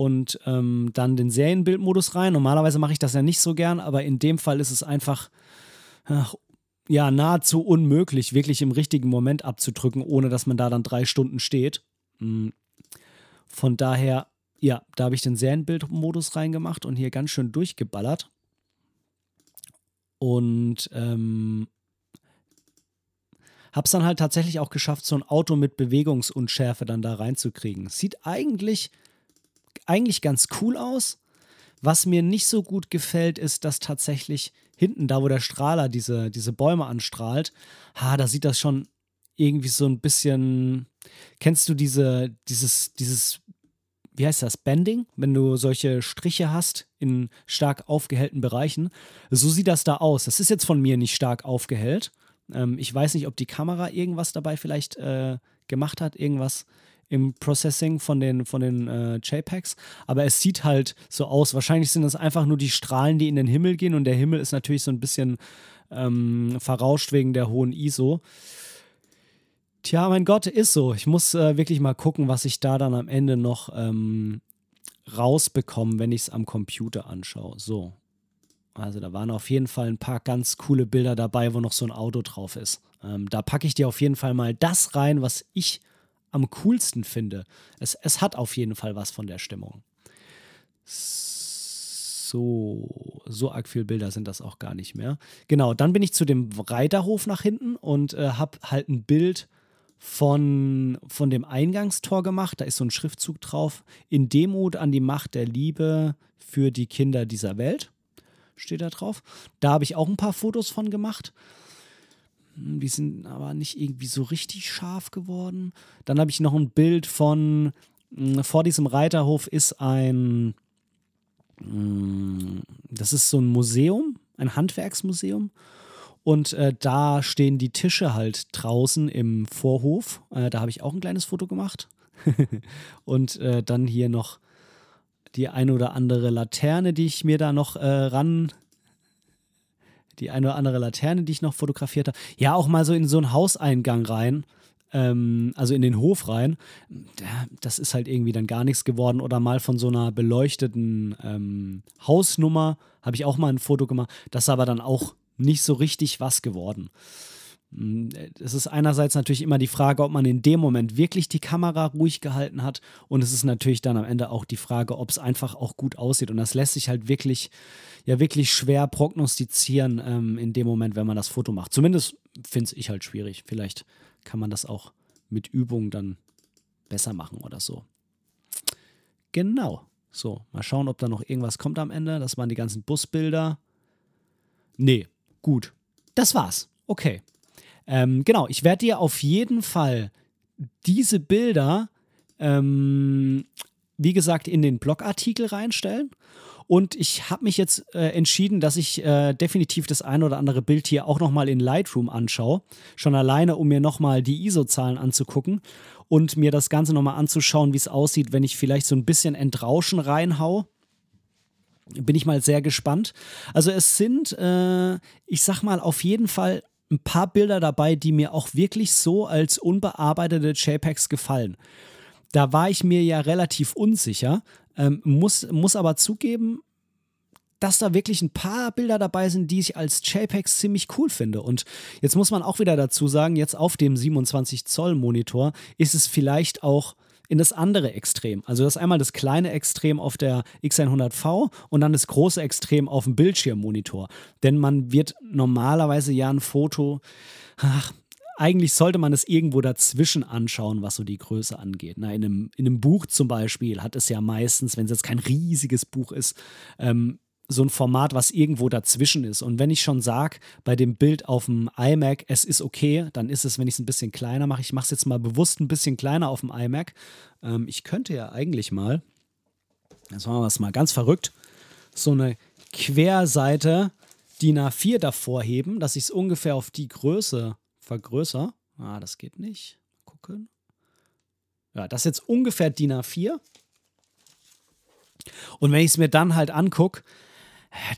und 0.00 0.40
ähm, 0.46 0.88
dann 0.94 1.14
den 1.14 1.30
Serienbildmodus 1.30 2.14
rein. 2.14 2.32
Normalerweise 2.32 2.78
mache 2.78 2.92
ich 2.92 2.98
das 2.98 3.12
ja 3.12 3.20
nicht 3.20 3.38
so 3.38 3.54
gern, 3.54 3.80
aber 3.80 4.02
in 4.02 4.18
dem 4.18 4.38
Fall 4.38 4.58
ist 4.58 4.70
es 4.70 4.82
einfach 4.82 5.28
ach, 6.06 6.34
ja 6.88 7.10
nahezu 7.10 7.60
unmöglich, 7.60 8.32
wirklich 8.32 8.62
im 8.62 8.72
richtigen 8.72 9.10
Moment 9.10 9.44
abzudrücken, 9.44 10.00
ohne 10.00 10.30
dass 10.30 10.46
man 10.46 10.56
da 10.56 10.70
dann 10.70 10.82
drei 10.82 11.04
Stunden 11.04 11.38
steht. 11.38 11.84
Hm. 12.18 12.54
Von 13.46 13.76
daher, 13.76 14.28
ja, 14.58 14.80
da 14.96 15.04
habe 15.04 15.14
ich 15.14 15.20
den 15.20 15.36
Serienbildmodus 15.36 16.34
reingemacht 16.34 16.86
und 16.86 16.96
hier 16.96 17.10
ganz 17.10 17.28
schön 17.28 17.52
durchgeballert. 17.52 18.30
Und 20.18 20.88
ähm, 20.94 21.68
habe 23.72 23.84
es 23.84 23.90
dann 23.90 24.04
halt 24.04 24.18
tatsächlich 24.18 24.60
auch 24.60 24.70
geschafft, 24.70 25.04
so 25.04 25.14
ein 25.14 25.24
Auto 25.24 25.56
mit 25.56 25.76
Bewegungsunschärfe 25.76 26.86
dann 26.86 27.02
da 27.02 27.16
reinzukriegen. 27.16 27.90
Sieht 27.90 28.24
eigentlich 28.24 28.90
eigentlich 29.86 30.20
ganz 30.20 30.48
cool 30.60 30.76
aus. 30.76 31.18
Was 31.82 32.06
mir 32.06 32.22
nicht 32.22 32.46
so 32.46 32.62
gut 32.62 32.90
gefällt, 32.90 33.38
ist, 33.38 33.64
dass 33.64 33.78
tatsächlich 33.78 34.52
hinten, 34.76 35.08
da 35.08 35.22
wo 35.22 35.28
der 35.28 35.40
Strahler 35.40 35.88
diese, 35.88 36.30
diese 36.30 36.52
Bäume 36.52 36.86
anstrahlt, 36.86 37.52
ha, 37.94 38.16
da 38.16 38.26
sieht 38.26 38.44
das 38.44 38.58
schon 38.58 38.88
irgendwie 39.36 39.68
so 39.68 39.86
ein 39.86 40.00
bisschen. 40.00 40.86
Kennst 41.38 41.68
du 41.68 41.74
diese, 41.74 42.34
dieses, 42.48 42.92
dieses, 42.94 43.40
wie 44.14 44.26
heißt 44.26 44.42
das, 44.42 44.58
Bending, 44.58 45.06
wenn 45.16 45.32
du 45.32 45.56
solche 45.56 46.02
Striche 46.02 46.52
hast 46.52 46.86
in 46.98 47.30
stark 47.46 47.88
aufgehellten 47.88 48.42
Bereichen? 48.42 48.90
So 49.30 49.48
sieht 49.48 49.68
das 49.68 49.84
da 49.84 49.96
aus. 49.96 50.24
Das 50.24 50.40
ist 50.40 50.50
jetzt 50.50 50.66
von 50.66 50.80
mir 50.80 50.98
nicht 50.98 51.14
stark 51.14 51.44
aufgehellt. 51.44 52.12
Ähm, 52.52 52.78
ich 52.78 52.92
weiß 52.92 53.14
nicht, 53.14 53.26
ob 53.26 53.36
die 53.36 53.46
Kamera 53.46 53.90
irgendwas 53.90 54.32
dabei 54.32 54.58
vielleicht 54.58 54.96
äh, 54.96 55.38
gemacht 55.68 56.00
hat, 56.02 56.16
irgendwas 56.16 56.66
im 57.10 57.34
Processing 57.34 57.98
von 57.98 58.20
den, 58.20 58.46
von 58.46 58.62
den 58.62 58.88
äh, 58.88 59.16
JPEGs, 59.16 59.76
aber 60.06 60.24
es 60.24 60.40
sieht 60.40 60.64
halt 60.64 60.94
so 61.10 61.26
aus. 61.26 61.52
Wahrscheinlich 61.52 61.90
sind 61.90 62.02
das 62.02 62.16
einfach 62.16 62.46
nur 62.46 62.56
die 62.56 62.70
Strahlen, 62.70 63.18
die 63.18 63.28
in 63.28 63.36
den 63.36 63.48
Himmel 63.48 63.76
gehen 63.76 63.94
und 63.94 64.04
der 64.04 64.14
Himmel 64.14 64.40
ist 64.40 64.52
natürlich 64.52 64.84
so 64.84 64.90
ein 64.90 65.00
bisschen 65.00 65.36
ähm, 65.90 66.56
verrauscht 66.60 67.12
wegen 67.12 67.32
der 67.32 67.50
hohen 67.50 67.72
ISO. 67.72 68.20
Tja, 69.82 70.08
mein 70.08 70.24
Gott, 70.24 70.46
ist 70.46 70.72
so. 70.72 70.94
Ich 70.94 71.06
muss 71.06 71.34
äh, 71.34 71.56
wirklich 71.56 71.80
mal 71.80 71.94
gucken, 71.94 72.28
was 72.28 72.44
ich 72.44 72.60
da 72.60 72.78
dann 72.78 72.94
am 72.94 73.08
Ende 73.08 73.36
noch 73.36 73.70
ähm, 73.74 74.40
rausbekomme, 75.16 75.98
wenn 75.98 76.12
ich 76.12 76.22
es 76.22 76.30
am 76.30 76.46
Computer 76.46 77.08
anschaue. 77.08 77.58
So. 77.58 77.92
Also 78.74 79.00
da 79.00 79.12
waren 79.12 79.30
auf 79.30 79.50
jeden 79.50 79.66
Fall 79.66 79.88
ein 79.88 79.98
paar 79.98 80.20
ganz 80.20 80.56
coole 80.58 80.86
Bilder 80.86 81.16
dabei, 81.16 81.54
wo 81.54 81.60
noch 81.60 81.72
so 81.72 81.84
ein 81.86 81.90
Auto 81.90 82.22
drauf 82.22 82.56
ist. 82.56 82.80
Ähm, 83.02 83.28
da 83.28 83.42
packe 83.42 83.66
ich 83.66 83.74
dir 83.74 83.88
auf 83.88 84.00
jeden 84.00 84.16
Fall 84.16 84.34
mal 84.34 84.54
das 84.54 84.94
rein, 84.94 85.22
was 85.22 85.44
ich 85.54 85.80
am 86.30 86.50
coolsten 86.50 87.04
finde. 87.04 87.44
Es, 87.78 87.94
es 87.94 88.20
hat 88.20 88.36
auf 88.36 88.56
jeden 88.56 88.74
Fall 88.74 88.96
was 88.96 89.10
von 89.10 89.26
der 89.26 89.38
Stimmung. 89.38 89.82
So, 92.30 92.88
so 93.26 93.50
arg 93.50 93.68
viele 93.68 93.84
Bilder 93.84 94.10
sind 94.10 94.28
das 94.28 94.40
auch 94.40 94.58
gar 94.58 94.74
nicht 94.74 94.94
mehr. 94.94 95.18
Genau, 95.48 95.74
dann 95.74 95.92
bin 95.92 96.02
ich 96.02 96.12
zu 96.12 96.24
dem 96.24 96.50
Reiterhof 96.66 97.26
nach 97.26 97.42
hinten 97.42 97.76
und 97.76 98.14
äh, 98.14 98.30
habe 98.30 98.58
halt 98.62 98.88
ein 98.88 99.02
Bild 99.02 99.48
von, 99.98 100.98
von 101.06 101.28
dem 101.28 101.44
Eingangstor 101.44 102.22
gemacht. 102.22 102.60
Da 102.60 102.64
ist 102.64 102.76
so 102.76 102.84
ein 102.84 102.90
Schriftzug 102.90 103.40
drauf. 103.40 103.84
In 104.08 104.28
Demut 104.28 104.76
an 104.76 104.92
die 104.92 105.00
Macht 105.00 105.34
der 105.34 105.44
Liebe 105.44 106.16
für 106.38 106.70
die 106.70 106.86
Kinder 106.86 107.26
dieser 107.26 107.58
Welt. 107.58 107.92
Steht 108.56 108.80
da 108.80 108.90
drauf. 108.90 109.22
Da 109.60 109.72
habe 109.72 109.84
ich 109.84 109.96
auch 109.96 110.08
ein 110.08 110.16
paar 110.16 110.32
Fotos 110.32 110.70
von 110.70 110.90
gemacht. 110.90 111.32
Hm, 112.60 112.80
die 112.80 112.88
sind 112.88 113.26
aber 113.26 113.54
nicht 113.54 113.80
irgendwie 113.80 114.06
so 114.06 114.22
richtig 114.22 114.70
scharf 114.70 115.10
geworden. 115.10 115.72
Dann 116.04 116.20
habe 116.20 116.30
ich 116.30 116.40
noch 116.40 116.54
ein 116.54 116.70
Bild 116.70 117.06
von, 117.06 117.72
hm, 118.14 118.44
vor 118.44 118.64
diesem 118.64 118.86
Reiterhof 118.86 119.46
ist 119.46 119.80
ein, 119.80 120.54
hm, 121.60 122.62
das 122.90 123.12
ist 123.12 123.30
so 123.30 123.40
ein 123.40 123.46
Museum, 123.46 124.16
ein 124.36 124.56
Handwerksmuseum. 124.56 125.50
Und 126.22 126.52
äh, 126.52 126.74
da 126.78 127.22
stehen 127.22 127.56
die 127.56 127.70
Tische 127.70 128.14
halt 128.14 128.48
draußen 128.52 129.08
im 129.08 129.46
Vorhof. 129.46 130.22
Äh, 130.30 130.50
da 130.50 130.60
habe 130.60 130.70
ich 130.70 130.82
auch 130.82 130.92
ein 130.92 131.00
kleines 131.00 131.24
Foto 131.24 131.46
gemacht. 131.46 131.88
und 133.04 133.36
äh, 133.40 133.62
dann 133.62 133.86
hier 133.86 134.10
noch 134.10 134.38
die 135.34 135.48
eine 135.48 135.72
oder 135.72 135.94
andere 135.94 136.28
Laterne, 136.28 136.92
die 136.92 137.06
ich 137.06 137.24
mir 137.24 137.38
da 137.38 137.52
noch 137.52 137.76
äh, 137.76 137.86
ran. 137.86 138.52
Die 140.20 140.30
eine 140.30 140.48
oder 140.48 140.56
andere 140.56 140.78
Laterne, 140.78 141.22
die 141.22 141.32
ich 141.32 141.42
noch 141.42 141.54
fotografiert 141.54 142.08
habe. 142.08 142.18
Ja, 142.36 142.54
auch 142.54 142.68
mal 142.68 142.84
so 142.84 142.92
in 142.92 143.08
so 143.08 143.18
einen 143.18 143.32
Hauseingang 143.32 144.06
rein. 144.06 144.44
Ähm, 144.92 145.52
also 145.56 145.74
in 145.74 145.82
den 145.82 145.98
Hof 145.98 146.28
rein. 146.28 146.56
Das 147.60 147.78
ist 147.78 147.94
halt 147.94 148.08
irgendwie 148.08 148.32
dann 148.32 148.46
gar 148.46 148.64
nichts 148.64 148.84
geworden. 148.84 149.20
Oder 149.20 149.40
mal 149.40 149.60
von 149.60 149.78
so 149.78 149.88
einer 149.88 150.12
beleuchteten 150.12 151.16
ähm, 151.22 151.82
Hausnummer 152.06 152.76
habe 153.02 153.16
ich 153.16 153.24
auch 153.24 153.38
mal 153.38 153.48
ein 153.48 153.58
Foto 153.58 153.86
gemacht. 153.86 154.10
Das 154.30 154.44
ist 154.44 154.48
aber 154.48 154.66
dann 154.66 154.80
auch 154.80 155.14
nicht 155.36 155.62
so 155.62 155.74
richtig 155.74 156.20
was 156.20 156.42
geworden. 156.42 156.90
Mm, 157.70 158.08
es 158.38 158.54
ist 158.54 158.66
einerseits 158.66 159.14
natürlich 159.14 159.42
immer 159.42 159.58
die 159.58 159.66
Frage, 159.66 160.02
ob 160.02 160.12
man 160.12 160.24
in 160.24 160.42
dem 160.42 160.60
Moment 160.60 160.96
wirklich 160.96 161.28
die 161.28 161.40
Kamera 161.40 161.86
ruhig 161.86 162.20
gehalten 162.20 162.62
hat. 162.62 162.80
Und 163.08 163.22
es 163.22 163.32
ist 163.32 163.44
natürlich 163.44 163.80
dann 163.80 163.96
am 163.96 164.04
Ende 164.04 164.30
auch 164.30 164.44
die 164.44 164.56
Frage, 164.56 164.98
ob 164.98 165.10
es 165.10 165.18
einfach 165.18 165.54
auch 165.54 165.76
gut 165.76 165.96
aussieht. 165.96 166.30
Und 166.30 166.36
das 166.36 166.54
lässt 166.54 166.74
sich 166.74 166.88
halt 166.88 167.08
wirklich, 167.08 167.50
ja, 168.04 168.18
wirklich 168.18 168.52
schwer 168.52 168.86
prognostizieren 168.86 170.00
ähm, 170.04 170.38
in 170.38 170.52
dem 170.52 170.66
Moment, 170.66 170.96
wenn 170.96 171.06
man 171.06 171.16
das 171.16 171.28
Foto 171.28 171.52
macht. 171.52 171.72
Zumindest 171.72 172.16
finde 172.46 172.74
ich 172.76 172.90
halt 172.90 173.04
schwierig. 173.04 173.44
Vielleicht 173.46 173.84
kann 174.24 174.40
man 174.40 174.50
das 174.50 174.64
auch 174.64 174.92
mit 175.28 175.48
Übung 175.48 175.90
dann 175.90 176.16
besser 176.88 177.12
machen 177.12 177.38
oder 177.38 177.60
so. 177.60 177.84
Genau. 179.32 179.86
So, 180.12 180.42
mal 180.50 180.64
schauen, 180.64 180.88
ob 180.88 180.98
da 180.98 181.08
noch 181.08 181.22
irgendwas 181.22 181.58
kommt 181.58 181.78
am 181.78 181.92
Ende. 181.92 182.18
Das 182.18 182.36
waren 182.36 182.48
die 182.48 182.56
ganzen 182.56 182.82
Busbilder. 182.82 183.60
Nee, 184.76 185.06
Gut, 185.42 185.72
das 186.14 186.34
war's. 186.34 186.68
Okay. 186.86 187.22
Ähm, 187.86 188.24
genau, 188.24 188.46
ich 188.48 188.64
werde 188.64 188.86
dir 188.86 188.98
auf 188.98 189.22
jeden 189.22 189.62
Fall 189.62 190.10
diese 190.86 191.20
Bilder, 191.20 191.88
ähm, 192.38 193.46
wie 193.96 194.12
gesagt, 194.12 194.48
in 194.48 194.62
den 194.62 194.78
Blogartikel 194.78 195.46
reinstellen. 195.46 196.10
Und 196.66 196.94
ich 196.94 197.28
habe 197.30 197.44
mich 197.44 197.56
jetzt 197.56 197.84
äh, 197.94 198.10
entschieden, 198.10 198.60
dass 198.60 198.76
ich 198.76 199.04
äh, 199.04 199.34
definitiv 199.34 199.88
das 199.88 200.02
ein 200.02 200.22
oder 200.22 200.38
andere 200.38 200.62
Bild 200.62 200.86
hier 200.86 201.04
auch 201.06 201.18
nochmal 201.18 201.48
in 201.48 201.58
Lightroom 201.58 202.08
anschaue. 202.08 202.62
Schon 202.94 203.16
alleine, 203.16 203.56
um 203.56 203.66
mir 203.66 203.80
nochmal 203.80 204.22
die 204.22 204.46
ISO-Zahlen 204.46 204.96
anzugucken 204.96 205.62
und 206.06 206.36
mir 206.36 206.52
das 206.52 206.70
Ganze 206.70 206.94
nochmal 206.94 207.16
anzuschauen, 207.16 207.72
wie 207.72 207.76
es 207.76 207.88
aussieht, 207.88 208.32
wenn 208.32 208.44
ich 208.44 208.56
vielleicht 208.56 208.86
so 208.86 208.94
ein 208.94 209.04
bisschen 209.04 209.34
Entrauschen 209.34 209.98
reinhau 209.98 210.66
bin 211.94 212.16
ich 212.16 212.26
mal 212.26 212.40
sehr 212.40 212.62
gespannt. 212.62 213.12
Also 213.52 213.70
es 213.70 213.96
sind, 213.96 214.32
äh, 214.38 214.94
ich 215.26 215.42
sag 215.42 215.62
mal, 215.62 215.80
auf 215.80 216.04
jeden 216.04 216.28
Fall 216.28 216.62
ein 216.90 216.98
paar 216.98 217.32
Bilder 217.32 217.60
dabei, 217.60 217.94
die 217.94 218.12
mir 218.12 218.34
auch 218.34 218.54
wirklich 218.54 218.92
so 218.92 219.26
als 219.26 219.58
unbearbeitete 219.58 220.52
JPEGs 220.54 221.08
gefallen. 221.08 221.56
Da 222.32 222.52
war 222.52 222.70
ich 222.70 222.84
mir 222.84 223.02
ja 223.02 223.20
relativ 223.20 223.72
unsicher, 223.74 224.42
ähm, 224.76 225.00
muss, 225.04 225.46
muss 225.50 225.76
aber 225.76 225.96
zugeben, 225.96 226.60
dass 227.60 227.78
da 227.78 227.92
wirklich 227.92 228.22
ein 228.22 228.30
paar 228.30 228.72
Bilder 228.72 228.98
dabei 228.98 229.28
sind, 229.28 229.50
die 229.50 229.60
ich 229.60 229.76
als 229.76 230.00
JPEGs 230.04 230.58
ziemlich 230.58 230.88
cool 230.96 231.10
finde. 231.10 231.42
Und 231.42 231.64
jetzt 232.00 232.16
muss 232.16 232.30
man 232.30 232.42
auch 232.42 232.58
wieder 232.58 232.74
dazu 232.74 233.06
sagen, 233.06 233.36
jetzt 233.36 233.54
auf 233.54 233.76
dem 233.76 233.96
27 233.96 234.64
Zoll 234.64 234.94
Monitor 234.94 235.52
ist 235.76 235.94
es 235.94 236.06
vielleicht 236.06 236.62
auch 236.62 236.96
in 237.30 237.38
das 237.38 237.52
andere 237.52 237.92
Extrem. 237.92 238.42
Also 238.44 238.64
das 238.64 238.74
ist 238.74 238.82
einmal 238.82 238.98
das 238.98 239.12
kleine 239.12 239.52
Extrem 239.52 240.00
auf 240.00 240.18
der 240.18 240.42
X100V 240.64 241.52
und 241.68 241.80
dann 241.80 241.92
das 241.92 242.08
große 242.08 242.42
Extrem 242.42 242.88
auf 242.88 243.04
dem 243.04 243.14
Bildschirmmonitor. 243.14 244.08
Denn 244.42 244.58
man 244.58 244.90
wird 244.90 245.14
normalerweise 245.22 246.12
ja 246.12 246.28
ein 246.28 246.40
Foto, 246.40 247.00
ach, 247.56 247.92
eigentlich 248.36 248.72
sollte 248.72 248.98
man 248.98 249.12
es 249.12 249.28
irgendwo 249.28 249.60
dazwischen 249.60 250.24
anschauen, 250.24 250.82
was 250.82 250.96
so 250.96 251.04
die 251.04 251.18
Größe 251.18 251.56
angeht. 251.56 251.98
Na, 251.98 252.12
in, 252.12 252.24
einem, 252.24 252.50
in 252.56 252.66
einem 252.66 252.80
Buch 252.80 253.06
zum 253.06 253.28
Beispiel 253.28 253.80
hat 253.80 253.94
es 253.94 254.08
ja 254.08 254.20
meistens, 254.20 254.76
wenn 254.76 254.86
es 254.86 254.90
jetzt 254.90 255.04
kein 255.04 255.20
riesiges 255.20 255.86
Buch 255.86 256.10
ist, 256.10 256.34
ähm, 256.80 257.20
so 257.50 257.64
ein 257.64 257.68
Format, 257.68 258.14
was 258.14 258.30
irgendwo 258.30 258.68
dazwischen 258.68 259.24
ist. 259.24 259.42
Und 259.42 259.58
wenn 259.58 259.70
ich 259.70 259.82
schon 259.82 260.00
sage, 260.00 260.38
bei 260.62 260.76
dem 260.76 260.94
Bild 260.94 261.28
auf 261.28 261.46
dem 261.46 261.68
iMac, 261.76 262.24
es 262.28 262.44
ist 262.44 262.62
okay, 262.62 263.08
dann 263.12 263.28
ist 263.28 263.44
es, 263.44 263.58
wenn 263.58 263.66
ich 263.66 263.74
es 263.74 263.80
ein 263.80 263.86
bisschen 263.86 264.12
kleiner 264.12 264.46
mache. 264.46 264.60
Ich 264.60 264.72
mache 264.72 264.84
es 264.84 264.90
jetzt 264.90 265.04
mal 265.04 265.18
bewusst 265.18 265.58
ein 265.60 265.66
bisschen 265.66 265.96
kleiner 265.96 266.28
auf 266.28 266.40
dem 266.40 266.52
iMac. 266.52 266.94
Ähm, 267.42 267.66
ich 267.66 267.82
könnte 267.82 268.14
ja 268.14 268.30
eigentlich 268.30 268.70
mal, 268.70 269.02
jetzt 270.10 270.28
machen 270.28 270.42
wir 270.42 270.46
es 270.46 270.60
mal 270.60 270.70
ganz 270.70 270.92
verrückt, 270.92 271.32
so 271.92 272.12
eine 272.12 272.36
Querseite 272.72 273.90
DIN 274.40 274.58
A4 274.58 274.98
davor 274.98 275.42
heben, 275.42 275.80
dass 275.80 275.96
ich 275.96 276.04
es 276.04 276.10
ungefähr 276.10 276.54
auf 276.54 276.70
die 276.70 276.86
Größe 276.86 277.56
vergrößere. 277.80 278.54
Ah, 278.78 279.00
das 279.00 279.18
geht 279.18 279.40
nicht. 279.40 279.78
Gucken. 280.04 280.48
Ja, 281.74 281.88
das 281.88 282.02
ist 282.02 282.04
jetzt 282.04 282.28
ungefähr 282.28 282.70
DIN 282.70 282.92
A4. 282.92 283.40
Und 285.58 285.72
wenn 285.72 285.80
ich 285.80 285.90
es 285.90 285.98
mir 285.98 286.08
dann 286.08 286.36
halt 286.36 286.52
angucke, 286.52 287.02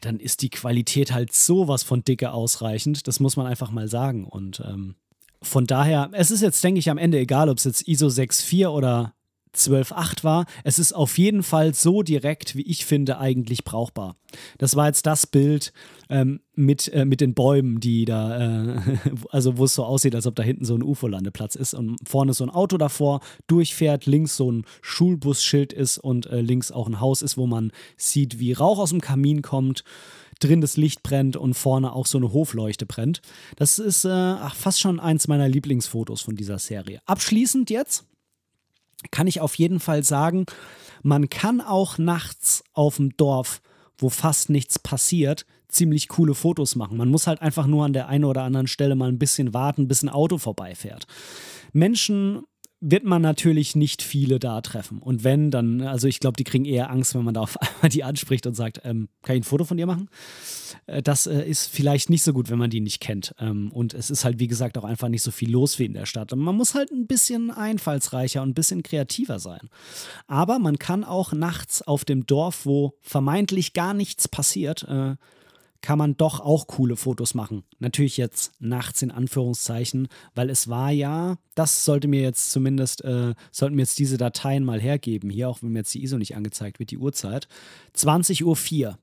dann 0.01 0.19
ist 0.19 0.43
die 0.43 0.51
Qualität 0.51 1.13
halt 1.13 1.33
sowas 1.33 1.83
von 1.83 2.05
dicke 2.05 2.33
ausreichend. 2.33 3.07
Das 3.09 3.21
muss 3.21 3.37
man 3.37 3.47
einfach 3.47 3.71
mal 3.71 3.89
sagen. 3.89 4.25
Und 4.25 4.63
ähm, 4.67 4.97
von 5.41 5.67
daher, 5.67 6.11
es 6.13 6.31
ist 6.31 6.41
jetzt, 6.41 6.63
denke 6.63 6.79
ich, 6.79 6.91
am 6.91 6.99
Ende 6.99 7.19
egal, 7.19 7.49
ob 7.49 7.59
es 7.59 7.65
jetzt 7.65 7.89
ISO 7.89 8.07
6.4 8.07 8.69
oder 8.69 9.15
12.8 9.55 10.25
war. 10.25 10.47
Es 10.65 10.79
ist 10.79 10.93
auf 10.93 11.19
jeden 11.19 11.43
Fall 11.43 11.75
so 11.75 12.03
direkt, 12.03 12.57
wie 12.57 12.63
ich 12.63 12.85
finde, 12.85 13.19
eigentlich 13.19 13.65
brauchbar. 13.65 14.17
Das 14.59 14.77
war 14.77 14.87
jetzt 14.87 15.07
das 15.07 15.27
Bild 15.27 15.73
ähm, 16.09 16.41
mit, 16.55 16.89
äh, 16.93 17.05
mit 17.05 17.21
den 17.21 17.35
Bäumen, 17.35 17.81
die 17.81 18.05
da, 18.05 18.77
äh, 18.77 18.81
also 19.31 19.59
wo 19.59 19.65
es 19.65 19.75
so 19.75 19.85
aussieht, 19.85 20.15
als 20.15 20.27
ob 20.27 20.35
da 20.35 20.43
hinten 20.43 20.65
so 20.65 20.75
ein 20.75 20.83
UFO-Landeplatz 20.83 21.55
ist 21.55 21.75
und 21.75 21.97
vorne 22.07 22.33
so 22.33 22.45
ein 22.45 22.51
Auto 22.51 22.79
davor 22.79 23.21
durchfährt, 23.47 24.07
links 24.07 24.37
so 24.37 24.51
ein 24.51 24.65
Schulbusschild 24.81 25.73
ist 25.73 25.99
und 25.99 26.27
äh, 26.27 26.41
links 26.41 26.73
auch 26.73 26.89
ein 26.89 27.01
Haus 27.01 27.23
ist, 27.23 27.37
wo 27.37 27.47
man 27.47 27.73
sieht, 27.97 28.39
wie 28.39 28.53
Rauch 28.53 28.79
aus 28.79 28.91
dem 28.91 29.01
Kamin 29.01 29.43
kommt 29.43 29.85
drin 30.41 30.61
das 30.61 30.77
Licht 30.77 31.05
brennt 31.05 31.37
und 31.37 31.55
vorne 31.55 31.93
auch 31.93 32.07
so 32.07 32.19
eine 32.19 32.33
Hofleuchte 32.33 32.85
brennt. 32.85 33.21
Das 33.55 33.79
ist 33.79 34.05
äh, 34.05 34.37
fast 34.51 34.81
schon 34.81 34.99
eins 34.99 35.29
meiner 35.29 35.49
Lieblingsfotos 35.49 36.23
von 36.23 36.35
dieser 36.35 36.59
Serie. 36.59 37.01
Abschließend 37.07 37.71
jetzt 37.71 38.05
kann 39.11 39.27
ich 39.27 39.41
auf 39.41 39.55
jeden 39.57 39.81
Fall 39.81 40.03
sagen, 40.05 40.47
man 41.03 41.29
kann 41.29 41.61
auch 41.61 41.99
nachts 41.99 42.63
auf 42.73 42.97
dem 42.97 43.17
Dorf, 43.17 43.61
wo 43.97 44.09
fast 44.09 44.51
nichts 44.51 44.79
passiert, 44.79 45.47
ziemlich 45.69 46.09
coole 46.09 46.35
Fotos 46.35 46.77
machen. 46.77 46.97
Man 46.97 47.09
muss 47.09 47.27
halt 47.27 47.43
einfach 47.43 47.67
nur 47.67 47.85
an 47.85 47.93
der 47.93 48.09
einen 48.09 48.25
oder 48.25 48.43
anderen 48.43 48.67
Stelle 48.67 48.95
mal 48.95 49.09
ein 49.09 49.19
bisschen 49.19 49.55
warten, 49.55 49.89
bis 49.89 50.03
ein 50.03 50.09
Auto 50.09 50.39
vorbeifährt. 50.39 51.07
Menschen 51.73 52.43
wird 52.85 53.05
man 53.05 53.23
natürlich 53.23 53.77
nicht 53.77 54.03
viele 54.03 54.41
da 54.41 54.61
treffen. 54.61 54.99
Und 54.99 55.23
wenn, 55.23 55.53
dann, 55.53 55.83
also 55.83 56.09
ich 56.09 56.19
glaube, 56.19 56.37
die 56.37 56.43
kriegen 56.43 56.65
eher 56.65 56.91
Angst, 56.91 57.15
wenn 57.15 57.23
man 57.23 57.33
da 57.33 57.41
auf 57.41 57.57
einmal 57.61 57.91
die 57.91 58.03
anspricht 58.03 58.45
und 58.45 58.55
sagt, 58.55 58.81
ähm, 58.85 59.09
kann 59.23 59.37
ich 59.37 59.43
ein 59.43 59.45
Foto 59.45 59.65
von 59.65 59.77
dir 59.77 59.87
machen? 59.87 60.11
Äh, 60.87 61.01
das 61.01 61.29
äh, 61.29 61.49
ist 61.49 61.69
vielleicht 61.69 62.11
nicht 62.11 62.25
so 62.25 62.33
gut, 62.33 62.51
wenn 62.51 62.59
man 62.59 62.71
die 62.71 62.81
nicht 62.81 63.01
kennt. 63.01 63.37
Ähm, 63.39 63.71
und 63.71 63.95
es 63.95 64.11
ist 64.11 64.25
halt, 64.25 64.41
wie 64.41 64.49
gesagt, 64.49 64.77
auch 64.77 64.85
einfach 64.85 65.09
nicht 65.09 65.23
so 65.23 65.31
viel 65.31 65.51
los 65.51 65.79
wie 65.79 65.85
in 65.85 65.95
der 65.95 66.07
Stadt. 66.07 66.33
Und 66.33 66.41
man 66.41 66.57
muss 66.57 66.75
halt 66.75 66.91
ein 66.91 67.07
bisschen 67.07 67.53
einfallsreicher 67.53 68.43
und 68.43 68.51
ein 68.51 68.55
bisschen 68.55 68.83
kreativer 68.83 69.39
sein. 69.39 69.71
Aber 70.27 70.59
man 70.59 70.81
kann 70.81 71.05
auch 71.05 71.33
nachts 71.33 71.83
auf 71.83 72.05
dem 72.05 72.27
Dorf, 72.27 72.67
wo 72.67 72.95
vermeintlich 73.01 73.75
gar 73.75 73.95
nichts 73.95 74.27
passiert, 74.27 74.83
äh, 74.89 75.15
kann 75.83 75.99
man 75.99 76.17
doch 76.17 76.41
auch 76.41 76.69
coole 76.69 76.97
Fotos 76.97 77.35
machen. 77.35 77.65
Natürlich 77.81 78.17
jetzt 78.17 78.53
nachts 78.61 79.03
in 79.03 79.11
Anführungszeichen, 79.11 80.09
weil 80.35 80.49
es 80.49 80.69
war 80.69 80.91
ja, 80.91 81.37
das 81.55 81.85
sollte 81.85 82.09
mir 82.09 82.23
jetzt 82.23 82.53
zumindest, 82.53 83.05
äh, 83.05 83.35
sollten 83.51 83.77
mir 83.77 83.83
jetzt 83.83 83.99
diese 83.99 84.17
Dateien 84.17 84.65
mal 84.65 84.81
hergeben, 84.81 85.29
hier 85.29 85.49
auch 85.49 85.63
wenn 85.63 85.73
mir 85.73 85.81
jetzt 85.81 85.93
die 85.93 86.03
ISO 86.03 86.17
nicht 86.17 86.37
angezeigt 86.37 86.79
wird, 86.79 86.91
die 86.91 86.99
Uhrzeit, 86.99 87.49
20.04 87.97 88.87
Uhr. 88.87 88.99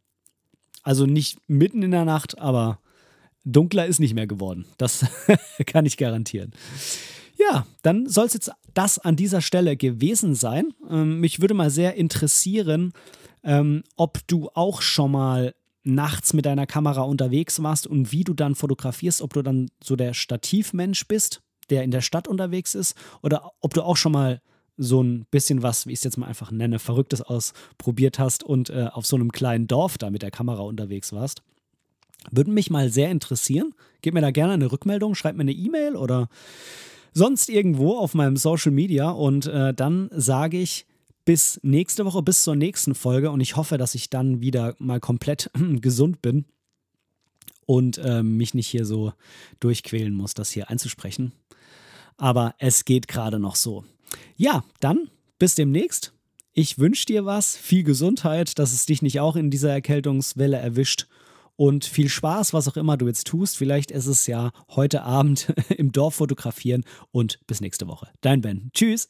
Also 0.82 1.06
nicht 1.06 1.38
mitten 1.48 1.84
in 1.84 1.92
der 1.92 2.06
Nacht, 2.06 2.40
aber 2.40 2.80
dunkler 3.44 3.86
ist 3.86 4.00
nicht 4.00 4.14
mehr 4.14 4.28
geworden. 4.28 4.66
Das 4.78 5.06
kann 5.66 5.86
ich 5.86 5.98
garantieren. 5.98 6.54
Ja, 7.38 7.68
dann 7.84 8.08
soll 8.08 8.26
es 8.26 8.34
jetzt 8.34 8.52
das 8.74 9.00
an 9.00 9.16
dieser 9.16 9.42
Stelle 9.42 9.76
gewesen 9.78 10.36
sein. 10.36 10.74
Ähm, 10.90 11.20
mich 11.20 11.42
würde 11.42 11.54
mal 11.54 11.70
sehr 11.70 11.96
interessieren, 11.96 12.94
ähm, 13.44 13.84
ob 13.96 14.26
du 14.28 14.50
auch 14.54 14.82
schon 14.82 15.12
mal 15.12 15.54
nachts 15.84 16.34
mit 16.34 16.46
deiner 16.46 16.68
Kamera 16.68 17.02
unterwegs 17.02 17.62
warst 17.64 17.88
und 17.88 18.12
wie 18.12 18.24
du 18.24 18.34
dann 18.34 18.56
fotografierst, 18.56 19.22
ob 19.22 19.34
du 19.34 19.42
dann 19.42 19.70
so 19.84 19.96
der 19.96 20.14
Stativmensch 20.14 21.08
bist, 21.08 21.42
der 21.70 21.84
in 21.84 21.92
der 21.92 22.02
Stadt 22.02 22.28
unterwegs 22.28 22.76
ist, 22.76 22.96
oder 23.22 23.52
ob 23.62 23.74
du 23.74 23.84
auch 23.84 23.98
schon 23.98 24.12
mal 24.12 24.42
so 24.78 25.04
ein 25.04 25.26
bisschen 25.30 25.62
was, 25.62 25.88
wie 25.88 25.92
ich 25.92 26.00
es 26.00 26.04
jetzt 26.06 26.18
mal 26.18 26.28
einfach 26.28 26.52
nenne, 26.52 26.80
Verrücktes 26.80 27.22
ausprobiert 27.22 28.18
hast 28.18 28.44
und 28.44 28.70
äh, 28.70 28.88
auf 28.92 29.06
so 29.06 29.18
einem 29.18 29.32
kleinen 29.32 29.68
Dorf 29.68 29.98
da 29.98 30.10
mit 30.10 30.22
der 30.22 30.32
Kamera 30.32 30.62
unterwegs 30.62 31.12
warst. 31.12 31.44
Würde 32.32 32.52
mich 32.52 32.70
mal 32.70 32.90
sehr 32.90 33.12
interessieren. 33.12 33.74
Gib 34.02 34.14
mir 34.14 34.22
da 34.22 34.32
gerne 34.32 34.54
eine 34.54 34.72
Rückmeldung, 34.72 35.16
schreib 35.16 35.36
mir 35.36 35.42
eine 35.42 35.52
E-Mail 35.52 35.96
oder 35.96 36.30
sonst 37.14 37.50
irgendwo 37.50 37.98
auf 37.98 38.14
meinem 38.14 38.38
Social 38.38 38.72
Media 38.72 39.10
und 39.10 39.48
äh, 39.48 39.74
dann 39.74 40.10
sage 40.12 40.58
ich 40.58 40.86
bis 41.26 41.60
nächste 41.64 42.06
Woche, 42.06 42.22
bis 42.22 42.44
zur 42.44 42.56
nächsten 42.56 42.96
Folge 42.96 43.32
und 43.32 43.42
ich 43.42 43.56
hoffe, 43.56 43.78
dass 43.78 43.96
ich 43.96 44.10
dann 44.10 44.42
wieder 44.42 44.76
mal 44.80 45.00
komplett 45.00 45.52
gesund 45.82 46.22
bin 46.22 46.46
und 47.66 48.00
äh, 48.00 48.24
mich 48.24 48.54
nicht 48.54 48.68
hier 48.68 48.86
so 48.86 49.14
durchquälen 49.60 50.14
muss, 50.14 50.34
das 50.34 50.50
hier 50.50 50.70
einzusprechen. 50.70 51.34
Aber 52.18 52.56
es 52.58 52.84
geht 52.84 53.08
gerade 53.08 53.40
noch 53.40 53.56
so. 53.56 53.86
Ja, 54.36 54.64
dann 54.80 55.10
bis 55.38 55.56
demnächst. 55.56 56.14
Ich 56.54 56.80
wünsche 56.80 57.06
dir 57.06 57.26
was, 57.26 57.56
viel 57.56 57.84
Gesundheit, 57.84 58.58
dass 58.60 58.74
es 58.74 58.86
dich 58.86 59.02
nicht 59.02 59.20
auch 59.20 59.36
in 59.36 59.52
dieser 59.52 59.72
Erkältungswelle 59.72 60.58
erwischt 60.58 61.08
und 61.56 61.86
viel 61.86 62.10
Spaß, 62.10 62.54
was 62.54 62.68
auch 62.68 62.78
immer 62.78 62.98
du 62.98 63.08
jetzt 63.08 63.28
tust. 63.28 63.58
Vielleicht 63.58 63.92
ist 63.92 64.08
es 64.08 64.28
ja 64.28 64.52
heute 64.70 65.04
Abend 65.04 65.54
im 65.78 65.92
Dorf 65.92 66.16
fotografieren 66.16 66.86
und 67.12 67.40
bis 67.48 67.62
nächste 67.62 67.88
Woche. 67.88 68.10
Dein 68.22 68.42
Ben. 68.42 68.72
Tschüss. 68.74 69.10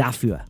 dafür. 0.00 0.40